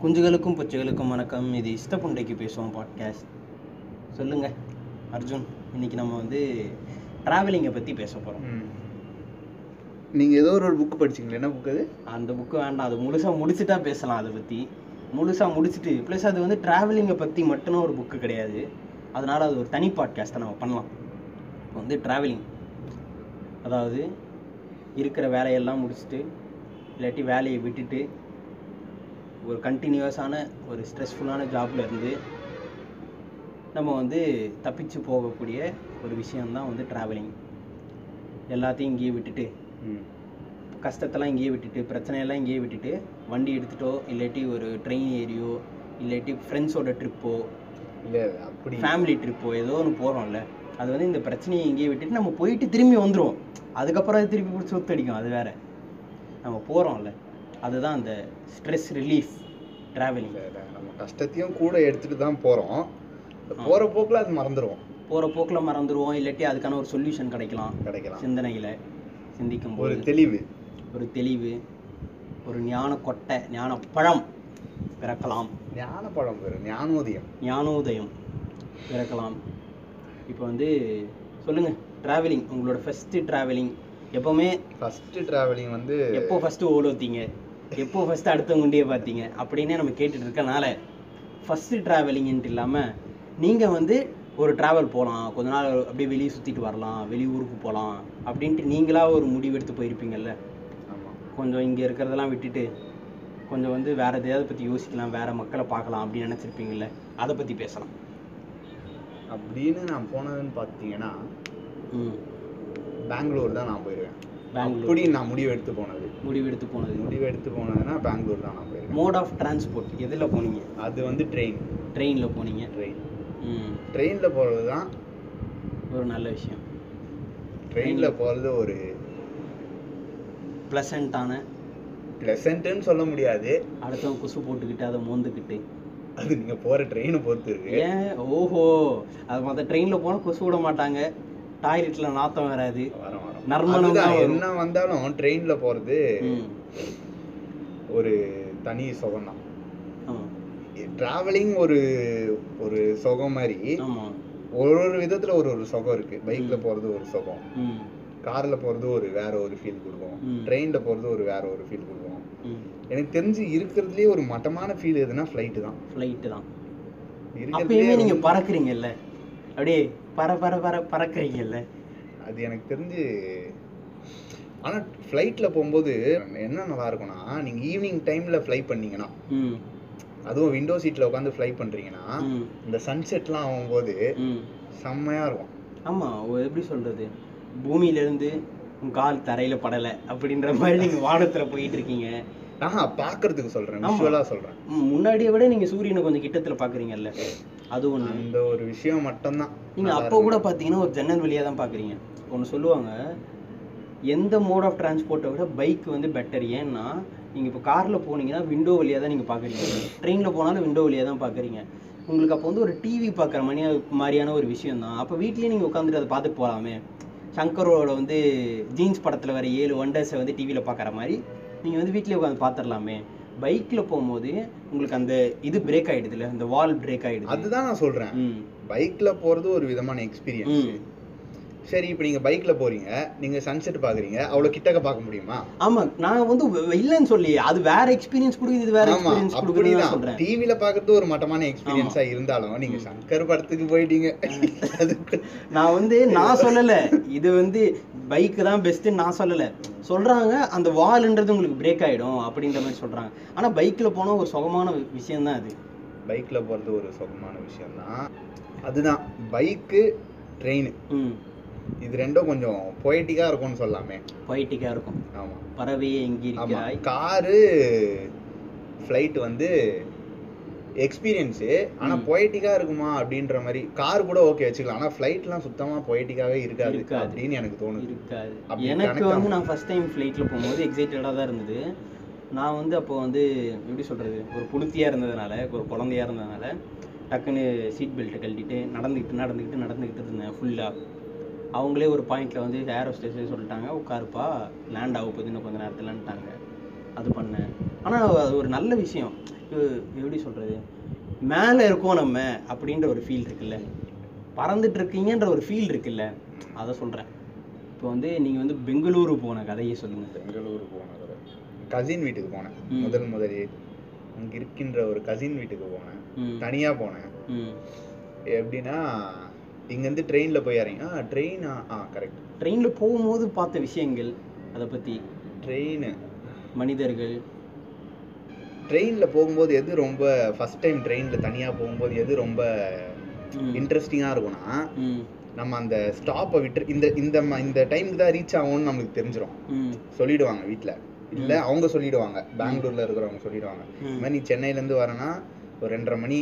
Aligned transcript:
குஞ்சுகளுக்கும் 0.00 0.56
பூச்சிகளுக்கும் 0.56 1.12
வணக்கம். 1.12 1.46
இது 1.58 1.68
இஷ்டப்புண்டைக்கு 1.76 2.34
பேசுவோம் 2.40 2.72
பாட்காஸ்ட் 2.74 3.28
சொல்லுங்க 4.16 4.46
அர்ஜுன். 5.16 5.44
இன்னைக்கு 5.74 5.96
நம்ம 6.00 6.16
வந்து 6.16 6.40
ட்ராவலிங்கை 7.26 7.70
பற்றி 7.76 7.92
பேச 8.00 8.12
போகிறோம் 8.16 8.44
நீங்கள் 10.18 10.40
ஏதோ 10.42 10.50
ஒரு 10.58 10.76
புக் 10.80 10.98
படிச்சீங்களா? 11.02 11.38
என்ன 11.40 11.50
புக் 11.54 11.70
அது? 11.74 11.84
அந்த 12.16 12.32
புக்கு 12.32 12.58
வேண்டாம். 12.62 12.86
அது 12.88 12.98
முழுசாக 13.06 13.34
முடிச்சுட்டா 13.42 13.78
பேசலாம் 13.88 14.20
அதை 14.22 14.32
பற்றி 14.32 14.58
முழுசாக 15.16 15.48
முடிச்சுட்டு 15.56 15.94
ப்ளஸ் 16.08 16.28
அது 16.32 16.44
வந்து 16.44 16.58
ட்ராவலிங்கை 16.66 17.16
பற்றி 17.24 17.44
மட்டும் 17.52 17.80
ஒரு 17.86 17.96
புக்கு 18.00 18.18
கிடையாது. 18.26 18.60
அதனால் 19.12 19.46
அது 19.48 19.58
ஒரு 19.62 19.68
தனி 19.76 19.90
பாட்காஸ்ட்டை 20.00 20.44
நம்ம 20.44 20.60
பண்ணலாம். 20.60 20.90
இப்போ 21.64 21.78
வந்து 21.80 22.00
ட்ராவலிங் 22.06 22.44
அதாவது 23.64 24.02
இருக்கிற 24.94 25.26
வேலையெல்லாம் 25.38 25.82
முடிச்சுட்டு 25.84 26.20
இல்லாட்டி 26.98 27.24
வேலையை 27.32 27.58
விட்டுட்டு 27.58 28.00
ஒரு 29.46 29.58
கண்டினியூஸான 29.64 30.34
ஒரு 30.68 30.82
ஸ்ட்ரெஸ்ஃபுல்லான 30.88 31.42
ஜாப்ல 31.52 31.84
இருந்து 31.84 32.12
நம்ம 33.74 33.88
வந்து 33.94 34.20
தப்பிச்சு 34.64 34.98
போகக்கூடிய 35.08 35.58
ஒரு 36.04 36.14
விஷயம்தான் 36.14 36.68
வந்து 36.68 36.84
ட்ராவலிங் 36.84 37.32
எல்லாத்தையும் 38.50 38.92
இங்கேயே 38.92 39.10
விட்டுட்டு 39.10 39.44
கஷ்டத்தெல்லாம் 40.82 41.32
இங்கேயே 41.32 41.50
விட்டுட்டு 41.50 41.80
பிரச்சனையெல்லாம் 41.82 42.40
இங்கேயே 42.40 42.58
விட்டுட்டு 42.58 42.92
வண்டி 43.28 43.52
எடுத்துட்டோ 43.58 43.92
இல்லாட்டி 44.08 44.42
ஒரு 44.48 44.68
ட்ரெயின் 44.84 45.10
ஏறியோ 45.20 45.50
இல்லாட்டி 46.00 46.32
ஃப்ரெண்ட்ஸோட 46.44 46.92
ட்ரிப்போ 46.98 47.34
இல்லை 48.06 48.24
அப்படி 48.48 48.80
ஃபேமிலி 48.84 49.14
ட்ரிப்போ 49.22 49.50
ஏதோ 49.54 49.74
ஒன்று 49.74 50.00
போகிறோம்ல 50.00 50.40
அது 50.78 50.88
வந்து 50.90 51.04
இந்த 51.04 51.20
பிரச்சனையை 51.20 51.64
இங்கேயே 51.66 51.88
விட்டுட்டு 51.88 52.18
நம்ம 52.18 52.32
போயிட்டு 52.38 52.66
திரும்பி 52.68 52.96
வந்துடுவோம் 52.96 53.38
அதுக்கப்புறம் 53.74 54.20
அது 54.20 54.28
திருப்பி 54.28 54.52
பிடிச்சி 54.52 54.74
ஒத்தடிக்கும் 54.74 55.18
அது 55.18 55.28
வேற. 55.28 55.48
நம்ம 56.44 56.58
போகிறோம்ல 56.68 57.10
அதுதான் 57.66 57.96
அந்த 57.98 58.12
ஸ்ட்ரெஸ் 58.56 58.88
ரிலீஃப் 58.98 59.34
ட்ராவலிங் 59.96 60.34
நம்ம 60.74 60.88
கஷ்டத்தையும் 61.02 61.56
கூட 61.62 61.74
எடுத்துட்டு 61.88 62.16
தான் 62.24 62.42
போகிறோம் 62.46 62.82
போகிற 63.68 63.82
போக்கில் 63.94 64.20
அது 64.22 64.32
மறந்துடுவோம் 64.40 64.82
போகிற 65.10 65.26
போக்கில் 65.34 65.66
மறந்துடுவோம் 65.68 66.16
இல்லாட்டி 66.18 66.44
அதுக்கான 66.50 66.76
ஒரு 66.82 66.88
சொல்யூஷன் 66.92 67.32
கிடைக்கலாம். 67.34 67.74
கிடைக்கலாம். 67.86 68.22
சிந்தனையில் 68.24 68.70
சிந்திக்கும் 69.38 69.76
ஒரு 69.84 69.96
தெளிவு. 70.08 70.38
ஒரு 70.94 71.06
தெளிவு 71.16 71.52
ஒரு 72.48 72.58
ஞான 72.70 72.90
கொட்டை 73.06 73.36
ஞான 73.56 73.78
பழம் 73.96 74.22
பிறக்கலாம். 75.00 75.48
ஞான 75.78 76.04
பழம் 76.16 76.40
பேர் 76.42 76.56
ஞானோதயம். 76.68 77.26
ஞானோதயம் 77.48 78.10
பிறக்கலாம். 78.90 79.36
இப்போ 80.30 80.42
வந்து 80.50 80.68
சொல்லுங்க 81.46 81.70
டிராவலிங் 82.04 82.44
உங்களோட 82.54 82.78
ஃபர்ஸ்ட் 82.84 83.16
டிராவலிங் 83.30 83.72
எப்பவுமே 84.18 84.48
ஃபஸ்ட்டு 84.80 85.24
ட்ராவலிங் 85.30 85.72
வந்து 85.76 85.96
எப்போ 86.20 86.34
ஃபர்ஸ்ட் 86.42 86.64
ஓலோத்தீங்க 86.76 87.20
எப்போ 87.70 88.04
ஃபர்ஸ்ட் 88.04 88.28
அடுத்தவங்கண்டியே 88.28 88.84
பார்த்தீங்க 88.88 89.30
அப்படின்னே 89.38 89.76
நம்ம 89.76 89.90
கேட்டுட்டு 89.90 90.26
இருக்கனால 90.26 90.76
ஃபர்ஸ்ட் 91.46 91.74
டிராவலிங்ன்ட்டு 91.74 92.44
இல்லாமல் 92.44 92.92
நீங்கள் 93.38 93.68
வந்து 93.68 93.96
ஒரு 94.36 94.54
டிராவல் 94.54 94.92
போகலாம் 94.92 95.34
கொஞ்ச 95.34 95.50
நாள் 95.50 95.84
அப்படியே 95.84 96.08
வெளியே 96.08 96.30
சுற்றிட்டு 96.30 96.58
வரலாம். 96.58 97.08
வெளியூருக்கு 97.08 97.56
போகலாம் 97.62 97.96
அப்படின்ட்டு 98.26 98.64
நீங்களா 98.64 99.10
ஒரு 99.10 99.26
முடிவெடுத்து 99.26 99.74
போயிருப்பீங்கல்ல? 99.78 100.36
கொஞ்சம் 101.36 101.60
இங்கே 101.60 101.86
இருக்கிறதெல்லாம் 101.86 102.28
விட்டுட்டு 102.28 102.64
கொஞ்சம் 103.50 103.70
வந்து 103.70 103.94
வேற 103.94 104.18
எதையாவது 104.18 104.46
பற்றி 104.46 104.68
யோசிக்கலாம். 104.68 105.10
வேற 105.10 105.32
மக்களை 105.32 105.64
பார்க்கலாம் 105.64 106.04
அப்படின்னு 106.06 106.28
நினச்சிருப்பீங்கல்ல? 106.28 106.88
அதை 107.16 107.36
பற்றி 107.36 107.54
பேசலாம். 107.54 107.92
அப்படின்னு 109.30 109.90
நான் 109.90 110.08
போனதுன்னு 110.14 110.52
பார்த்தீங்கன்னா 110.56 111.10
ம். 111.92 112.16
பெங்களூர் 113.08 113.52
தான் 113.52 113.66
நான் 113.66 113.84
போயிருக்கேன். 113.86 114.18
பெங்களூர். 114.56 114.82
அப்படி 114.82 115.02
நான் 115.16 115.30
முடிவு 115.32 115.50
எடுத்து 115.54 115.72
போனது. 115.72 116.06
முடிவெடுத்து 116.26 116.66
போனது. 116.72 116.94
முடிவு 117.04 117.24
எடுத்து 117.30 117.50
போனதுன்னா 117.56 117.94
பெங்களூர் 118.06 118.44
தான் 118.44 118.56
நான் 118.58 118.68
போயிருக்கேன். 118.70 118.98
மோட் 119.00 119.16
ஆஃப் 119.16 119.32
டிரான்ஸ்போர்ட் 119.38 119.90
எதில் 120.04 120.30
போனீங்க? 120.34 120.62
அது 120.76 121.00
வந்து 121.04 121.24
ட்ரெயின் 121.34 121.58
ட்ரெயினில் 121.94 122.34
போனீங்க. 122.38 122.64
ட்ரெயின் 122.76 123.02
ட்ரெயினில் 123.94 124.34
போகிறது 124.36 124.64
தான் 124.66 124.86
ஒரு 125.94 126.04
நல்ல 126.04 126.26
விஷயம். 126.28 126.62
ட்ரெயினில் 127.72 128.16
போகிறது 128.18 128.50
ஒரு 128.56 128.76
ப்ளசண்ட்டான 130.70 131.32
ப்ளசண்ட்டுன்னு 132.20 132.86
சொல்ல 132.88 133.02
முடியாது. 133.04 133.50
அடுத்தவங்க 133.86 134.20
குசு 134.22 134.38
போட்டுக்கிட்டு 134.46 134.84
அதை 134.90 135.00
மோந்துக்கிட்டு. 135.08 135.56
அது 136.20 136.32
நீங்கள் 136.40 136.60
போகிற 136.62 136.84
ட்ரெயினை 136.84 137.18
பொறுத்து 137.24 137.50
இருக்கு. 137.52 137.72
ஏன்? 137.86 138.10
ஓஹோ. 138.36 138.64
அது 139.26 139.40
மற்ற 139.42 139.62
ட்ரெயினில் 139.62 140.02
போனால் 140.04 140.24
கொசு 140.26 140.42
விட 140.44 140.58
மாட்டாங்க. 140.66 141.00
டாய்லெட்டில் 141.62 142.12
நாத்தம் 142.12 142.48
வராது. 142.48 142.82
நறுமணம். 143.46 143.96
என்ன 144.26 144.52
வந்தாலும் 144.52 145.16
ட்ரெயினில் 145.18 145.58
போகிறது 145.58 145.96
ம். 146.30 146.46
ஒரு 147.90 148.12
தனி 148.62 148.92
சுகம் 148.92 149.24
தான். 149.24 149.40
ட்ராவலிங் 150.96 151.56
ஒரு 151.56 151.78
ஒரு 152.60 152.96
சுகம் 152.96 153.32
மாதிரி 153.32 153.58
ஒரு 154.52 154.74
ஒரு 154.78 154.98
விதத்தில் 154.98 155.30
ஒரு 155.30 155.50
ஒரு 155.50 155.64
சுகம் 155.64 155.94
இருக்குது 155.96 156.24
பைக்கில் 156.26 156.62
போகிறது 156.62 156.94
ஒரு 156.94 157.04
சுகம். 157.04 157.40
காரில் 158.22 158.62
போகிறது 158.62 158.90
ஒரு 158.90 159.08
வேற 159.10 159.38
ஒரு 159.38 159.54
ஃபீல் 159.54 159.82
கொடுக்கும். 159.82 160.16
ட்ரெயினில் 160.46 160.84
போகிறது 160.84 161.08
ஒரு 161.10 161.22
வேற 161.24 161.46
ஒரு 161.46 161.62
ஃபீல் 161.62 161.86
கொடுக்கும். 161.86 162.22
எனக்கு 162.88 163.10
தெரிஞ்சு 163.18 163.42
இருக்கிறதுலே 163.56 164.08
ஒரு 164.08 164.22
மட்டமான 164.22 164.74
ஃபீல் 164.74 165.02
எதுனா 165.04 165.26
ஃப்ளைட்டு 165.30 165.60
தான். 165.60 165.78
ஃப்ளைட்டு 165.92 166.28
தான். 166.28 166.46
இருக்கிறதுலே 167.34 167.58
அப்பயுமே 167.60 167.96
நீங்கள் 167.96 168.24
பறக்குறீங்கல்ல. 168.26 168.88
அப்படியே 169.56 169.78
பற 170.16 170.30
பற 170.36 170.54
பற 170.60 170.76
பறக்குறீங்கல்ல. 170.90 171.58
அது 172.26 172.38
எனக்கு 172.42 172.64
தெரிஞ்சு 172.70 173.02
ஆனால் 174.62 174.84
ஃப்ளைட்டில் 175.06 175.54
போகும்போது 175.54 175.92
என்ன 176.44 176.64
நல்லா 176.70 176.86
இருக்கும்னா 176.90 177.18
நீங்கள் 177.46 177.66
ஈவினிங் 177.70 178.00
டைமில் 178.08 178.42
ஃப்ளை 178.44 178.58
பண்ணீங்கன்னா 178.70 179.08
அதுவும் 180.26 180.54
விண்டோ 180.54 180.76
சீட்டில் 180.82 181.08
உட்காந்து 181.08 181.34
ஃப்ளை 181.34 181.50
பண்ணுறீங்கன்னா 181.58 182.04
ம். 182.28 182.44
இந்த 182.66 182.78
சன்செட்லாம் 182.86 183.46
ஆகும்போது 183.46 183.94
ம். 184.24 184.40
செம்மையாக 184.80 185.28
இருக்கும். 185.28 185.52
ஆமாம் 185.84 186.16
எப்படி 186.40 186.62
சொல்கிறது 186.70 187.04
பூமியிலேருந்து 187.64 188.30
கால் 188.96 189.22
தரையில் 189.22 189.62
படலை 189.62 189.92
அப்படின்ற 190.12 190.48
மாதிரி 190.58 190.78
நீங்கள் 190.82 191.04
வானத்தில் 191.06 191.52
போயிட்டு 191.52 191.78
இருக்கீங்க. 191.78 192.08
ஆஹா 192.66 192.82
பார்க்கறதுக்கு 192.98 193.54
சொல்கிறேன் 193.54 193.80
ஆமா. 193.80 193.92
விஷுவலாக 193.92 194.26
சொல்கிறேன் 194.30 194.56
முன்னாடியை 194.90 195.30
விட 195.32 195.46
நீங்கள் 195.52 195.72
சூரியனை 195.72 196.02
கொஞ்சம் 196.02 196.24
கிட்டத்தில் 196.26 196.60
பார்க்குறீங்கல்ல 196.60 197.10
அது 197.74 197.84
ஒன்று 197.94 198.10
அந்த 198.16 198.38
ஒரு 198.50 198.62
விஷயம் 198.72 199.06
மட்டும்தான். 199.08 199.52
நீங்கள் 199.76 199.96
அப்போ 200.00 200.16
கூட. 200.26 200.36
பார்த்தீங்கன்னா 200.46 200.82
ஒரு 200.84 200.92
ஜன்னல் 200.98 201.22
வழியாக 201.24 201.44
தான் 201.48 201.60
பார்க்குறீங்க 201.62 201.94
ஒன்று 202.34 202.52
சொல்லுவாங்க 202.52 202.90
எந்த 204.14 204.34
மோட் 204.48 204.66
ஆஃப் 204.68 204.78
டிரான்ஸ்போர்ட்டை 204.80 205.30
விட 205.32 205.44
பைக் 205.60 205.86
வந்து 205.94 206.08
பெட்டர் 206.16 206.44
ஏன்னா 206.58 206.84
நீங்கள் 207.34 207.50
இப்போ 207.50 207.62
காரில் 207.70 208.04
போனீங்கன்னா 208.06 208.42
விண்டோ 208.52 208.74
வழியாக 208.80 209.00
தான் 209.02 209.12
நீங்கள் 209.14 209.30
பார்க்குறீங்க 209.32 209.64
ட்ரெயினில் 210.02 210.36
போனாலும் 210.36 210.64
விண்டோ 210.66 210.84
வழியாக 210.86 211.06
தான் 211.10 211.22
பார்க்குறீங்க 211.24 211.60
உங்களுக்கு 212.08 212.34
அப்போ 212.34 212.46
வந்து 212.48 212.64
ஒரு 212.66 212.72
டிவி 212.82 213.08
பார்க்குற 213.20 213.40
மணி 213.48 213.62
மாதிரியான 214.00 214.34
ஒரு 214.38 214.46
விஷயம் 214.54 214.82
தான். 214.84 214.98
அப்போ 215.02 215.14
வீட்லேயே 215.22 215.50
நீங்கள் 215.52 215.68
உட்காந்துட்டு 215.70 216.00
அதை 216.00 216.10
பார்த்துட்டு 216.12 216.40
போகலாமே 216.40 216.74
சங்கரோட 217.38 217.90
வந்து 218.00 218.18
ஜீன்ஸ் 218.78 219.02
படத்தில் 219.06 219.36
வர 219.38 219.46
ஏழு 219.62 219.74
ஒண்டர்ஸை 219.82 220.16
வந்து 220.20 220.36
டிவியில் 220.38 220.66
பார்க்குற 220.68 220.90
மாதிரி 220.98 221.16
நீங்கள் 221.62 221.80
வந்து 221.80 221.94
வீட்லேயே 221.96 222.18
உட்காந்து 222.20 222.42
பார்த்துடலாமே. 222.44 222.96
பைக்கில் 223.40 223.88
போகும்போது 223.88 224.30
உங்களுக்கு 224.68 224.98
அந்த 224.98 225.14
இது 225.42 225.58
பிரேக் 225.64 225.90
ஆகிடுதுல 225.92 226.28
இந்த 226.30 226.46
வால் 226.52 226.74
பிரேக் 226.82 227.06
ஆகிடுது 227.08 227.32
அதுதான் 227.34 227.66
நான் 227.66 227.82
சொல்கிறேன் 227.82 228.12
ம். 228.20 228.36
பைக்கில் 228.68 229.18
போகிறது 229.20 229.48
ஒரு 229.52 229.66
விதமான 229.66 229.98
எக்ஸ்பீரியன்ஸ் 230.02 230.62
சரி 231.66 231.86
இப்போ 231.92 232.04
நீங்கள் 232.04 232.22
பைக்கில் 232.24 232.58
போகிறீங்க 232.58 232.90
நீங்கள் 233.22 233.42
சன்செட் 233.46 233.78
பார்க்குறீங்க 233.82 234.18
அவ்வளோ 234.26 234.50
கிட்டக்க 234.54 234.80
பார்க்க 234.80 235.06
முடியுமா? 235.06 235.36
ஆமா 235.64 235.82
நான் 236.04 236.28
வந்து 236.28 236.44
இல்லைன்னு 236.78 237.10
சொல்லி 237.12 237.32
அது 237.46 237.58
வேற 237.68 237.86
எக்ஸ்பீரியன்ஸ் 237.94 238.38
கொடுக்குது 238.40 238.66
இது 238.66 238.74
வேற 238.78 238.88
எக்ஸ்பீரியன்ஸ் 238.92 239.34
கொடுக்குதுன்னு 239.34 239.64
அப்படிதான். 239.72 239.94
சொல்றேன். 239.94 240.18
டிவில 240.20 240.54
பாக்குறது 240.62 240.96
ஒரு 240.96 241.08
மட்டமான 241.12 241.46
எக்ஸ்பீரியன்ஸா 241.48 242.04
இருந்தாலும் 242.12 242.54
நீங்க 242.64 242.78
சங்கர் 242.86 243.26
படத்துக்கு 243.28 243.66
போயிட்டீங்க. 243.72 244.10
நான் 245.56 245.74
வந்து 245.74 245.98
நான் 246.14 246.40
சொல்லல. 246.42 246.74
இது 247.16 247.28
வந்து 247.40 247.62
பைக் 248.10 248.40
தான் 248.44 248.64
பெஸ்ட் 248.64 248.88
நான் 249.00 249.18
சொல்லல. 249.20 249.44
சொல்றாங்க 249.90 250.34
அந்த 250.56 250.68
வால்ன்றது 250.78 251.34
உங்களுக்கு 251.34 251.60
பிரேக் 251.60 251.84
ஆயிடும் 251.86 252.20
அப்படின்ற 252.26 252.58
மாதிரி 252.62 252.80
சொல்றாங்க. 252.80 253.10
ஆனா 253.36 253.48
பைக்ல 253.56 253.90
போனா 253.96 254.14
ஒரு 254.20 254.30
சுகமான 254.32 254.66
விஷயம் 254.94 255.28
தான் 255.28 255.38
அது 255.40 255.52
பைக்ல 256.08 256.40
போறது 256.48 256.70
ஒரு 256.74 256.90
சுகமான 256.98 257.34
விஷயம் 257.46 257.76
தான் 257.80 258.04
அதுதான் 258.64 259.00
பைக்கு 259.32 259.82
ட்ரெயின் 260.40 260.68
ம். 260.96 261.14
இது 261.80 261.96
ரெண்டும் 261.96 262.26
கொஞ்சம் 262.26 262.60
பொயட்டிக்கா 262.84 263.26
இருக்கும்னு 263.28 263.60
சொல்லலாமே 263.60 263.96
பொய்ட்டிக்கா 264.28 264.70
இருக்கும். 264.70 265.00
ஆமா. 265.16 265.36
பறவையே 265.58 265.98
ஆமா. 265.98 266.06
எங்கிருக்கிறாய் 266.08 266.78
காரு 266.82 267.38
ஃப்ளைட் 268.80 269.18
வந்து 269.18 269.48
எக்ஸ்பீரியன்ஸு 270.76 271.50
ஆனா 271.80 271.94
ம். 271.94 272.02
பொயட்டிக்கா 272.08 272.50
இருக்குமா 272.54 272.88
அப்படின்ற 273.00 273.36
மாதிரி 273.42 273.60
கார் 273.74 274.06
கூட 274.06 274.18
ஓகே 274.30 274.46
வச்சுக்கலாம். 274.46 274.80
ஆனா 274.80 274.90
ஃப்ளைட்லாம் 274.96 275.44
சுத்தமா 275.46 275.76
பொயட்டிக்காவே 275.88 276.38
இருக்காது. 276.42 276.80
அப்படின்னு 276.96 277.32
எனக்கு 277.32 277.56
தோணுது. 277.62 277.86
இருக்காது. 277.88 278.34
எனக்கு 278.66 279.04
வந்து. 279.06 279.28
நான் 279.28 279.46
ஃபர்ஸ்ட் 279.46 279.68
டைம் 279.68 279.86
ஃப்ளைட்டில் 279.92 280.28
போகும்போது 280.28 280.64
எக்ஸைட்டடாக 280.66 281.12
தான் 281.12 281.28
இருந்தது. 281.28 281.58
நான் 282.32 282.56
வந்து 282.56 282.76
அப்போ 282.76 282.94
வந்து 283.00 283.22
எப்படி 283.60 283.82
சொல்கிறது 283.82 284.18
ஒரு 284.36 284.44
புளுத்தியாக 284.52 284.90
இருந்ததுனால 284.92 285.32
ஒரு 285.52 285.64
குழந்தையா 285.64 286.04
இருந்ததுனால 286.04 286.44
டக்குன்னு 287.10 287.44
சீட் 287.70 287.96
பெல்ட்டை 287.96 288.18
கழட்டிட்டு 288.18 288.56
நடந்துக்கிட்டு 288.72 289.20
நடந்துக்கிட்டு 289.22 289.62
நடந்துக்கிட்டு 289.64 290.02
இருந்தேன் 290.04 290.34
ஃபுல்லாக 290.36 290.72
அவங்களே 291.52 291.88
ஒரு 291.88 292.04
பாயிண்ட்ல 292.08 292.38
வந்து 292.38 292.58
ஏரோ 292.58 292.92
ஸ்டேஷன் 292.92 293.28
சொல்லிட்டாங்க. 293.32 293.66
உட்காருப்பா. 293.72 294.48
லேண்ட் 294.72 294.96
ஆக 294.96 295.06
போகுது. 295.06 295.24
இன்னும் 295.24 295.42
கொஞ்ச 295.42 295.58
நேரத்துலன்ட்டாங்க 295.58 296.28
அது 296.94 297.08
பண்ணேன் 297.08 297.48
ஆனா 297.82 298.16
அது 298.16 298.36
ஒரு 298.36 298.48
நல்ல 298.48 298.74
விஷயம். 298.74 299.12
எப்படி 299.96 300.18
சொல்றது? 300.18 300.58
மேல 301.20 301.64
இருக்கோம் 301.64 301.94
நம்ம 301.94 302.40
அப்படின்ற 302.48 302.86
ஒரு 302.86 303.04
ஃபீல் 303.08 303.26
இருக்குல்ல. 303.26 303.60
பறந்துட்டு 304.36 304.78
இருக்கீங்கன்ற 304.80 305.26
ஒரு 305.26 305.44
ஃபீல் 305.48 305.68
இருக்குல்ல. 305.72 306.12
அதை 306.54 306.74
சொல்றேன். 306.74 307.04
இப்போ 307.76 307.88
வந்து 307.88 308.20
நீங்க 308.20 308.38
வந்து 308.38 308.54
பெங்களூரு 308.66 309.18
போன 309.22 309.44
கதையை 309.44 309.74
சொல்லுங்க. 309.74 310.18
பெங்களூர் 310.18 310.60
போன 310.72 310.84
கசின் 311.68 312.02
வீட்டுக்கு 312.02 312.36
போனேன். 312.36 312.68
முதல் 312.68 313.06
முதலில் 313.06 313.48
அங்க 314.18 314.34
இருக்கின்ற 314.34 314.86
ஒரு 314.86 315.02
கசின் 315.02 315.36
வீட்டுக்கு 315.36 315.66
போனேன். 315.66 316.16
ம். 316.16 316.38
தனியா 316.38 316.70
போனேன். 316.70 317.08
எப்படின்னா 318.24 319.06
இங்கேருந்து 319.68 320.04
ட்ரெயினில் 320.06 320.42
போய் 320.42 320.56
இறங்கி 320.56 320.80
ஆ 320.82 320.98
ட்ரெயின் 321.12 321.44
ஆ 321.70 321.88
கரெக்ட் 321.94 322.20
ட்ரெயின்ல 322.40 322.68
போகும்போது 322.78 323.28
பார்த்த 323.28 323.58
விஷயங்கள் 323.58 324.10
அதை 324.54 324.66
பத்தி. 324.66 325.00
ட்ரெயின். 325.46 325.86
மனிதர்கள். 326.54 327.14
ட்ரெயினில் 328.68 329.12
போகும்போது 329.12 329.54
எது 329.54 329.74
ரொம்ப 329.74 330.04
ஃபர்ஸ்ட் 330.38 330.60
டைம் 330.60 330.84
ட்ரெயினில் 330.84 331.18
தனியாக 331.18 331.52
போகும்போது 331.52 331.96
எது 331.96 332.14
ரொம்ப. 332.14 332.40
இன்ட்ரெஸ்டிங்காக 333.54 334.14
இருக்கும்னா 334.14 334.56
நம்ம 335.34 335.56
அந்த 335.56 335.94
ஸ்டாப்பை 335.98 336.40
விட்டு 336.40 336.60
இந்த 336.66 336.86
இந்த 336.96 337.18
இந்த 337.38 337.66
டைமுக்கு 337.70 337.96
தான் 337.96 338.12
ரீச் 338.12 338.36
ஆகும்னு 338.36 338.68
நம்மளுக்கு 338.68 338.98
தெரிஞ்சிடும் 338.98 339.34
சொல்லிடுவாங்க 339.98 340.46
வீட்டில். 340.46 340.74
இல்லை 341.12 341.36
அவங்க 341.36 341.66
சொல்லிடுவாங்க. 341.66 342.18
பெங்களூர்ல 342.38 342.84
இருக்கிறவங்க 342.86 343.20
சொல்லிடுவாங்க. 343.26 343.64
இந்த 343.80 343.90
ம். 343.90 344.00
மாதிரி 344.00 344.10
நீ 344.10 344.22
சென்னையிலேருந்து 344.26 344.76
வரனா 344.76 345.08
ஒரு 345.60 345.78
ரெண்டரை 345.78 346.00
மணி 346.00 346.18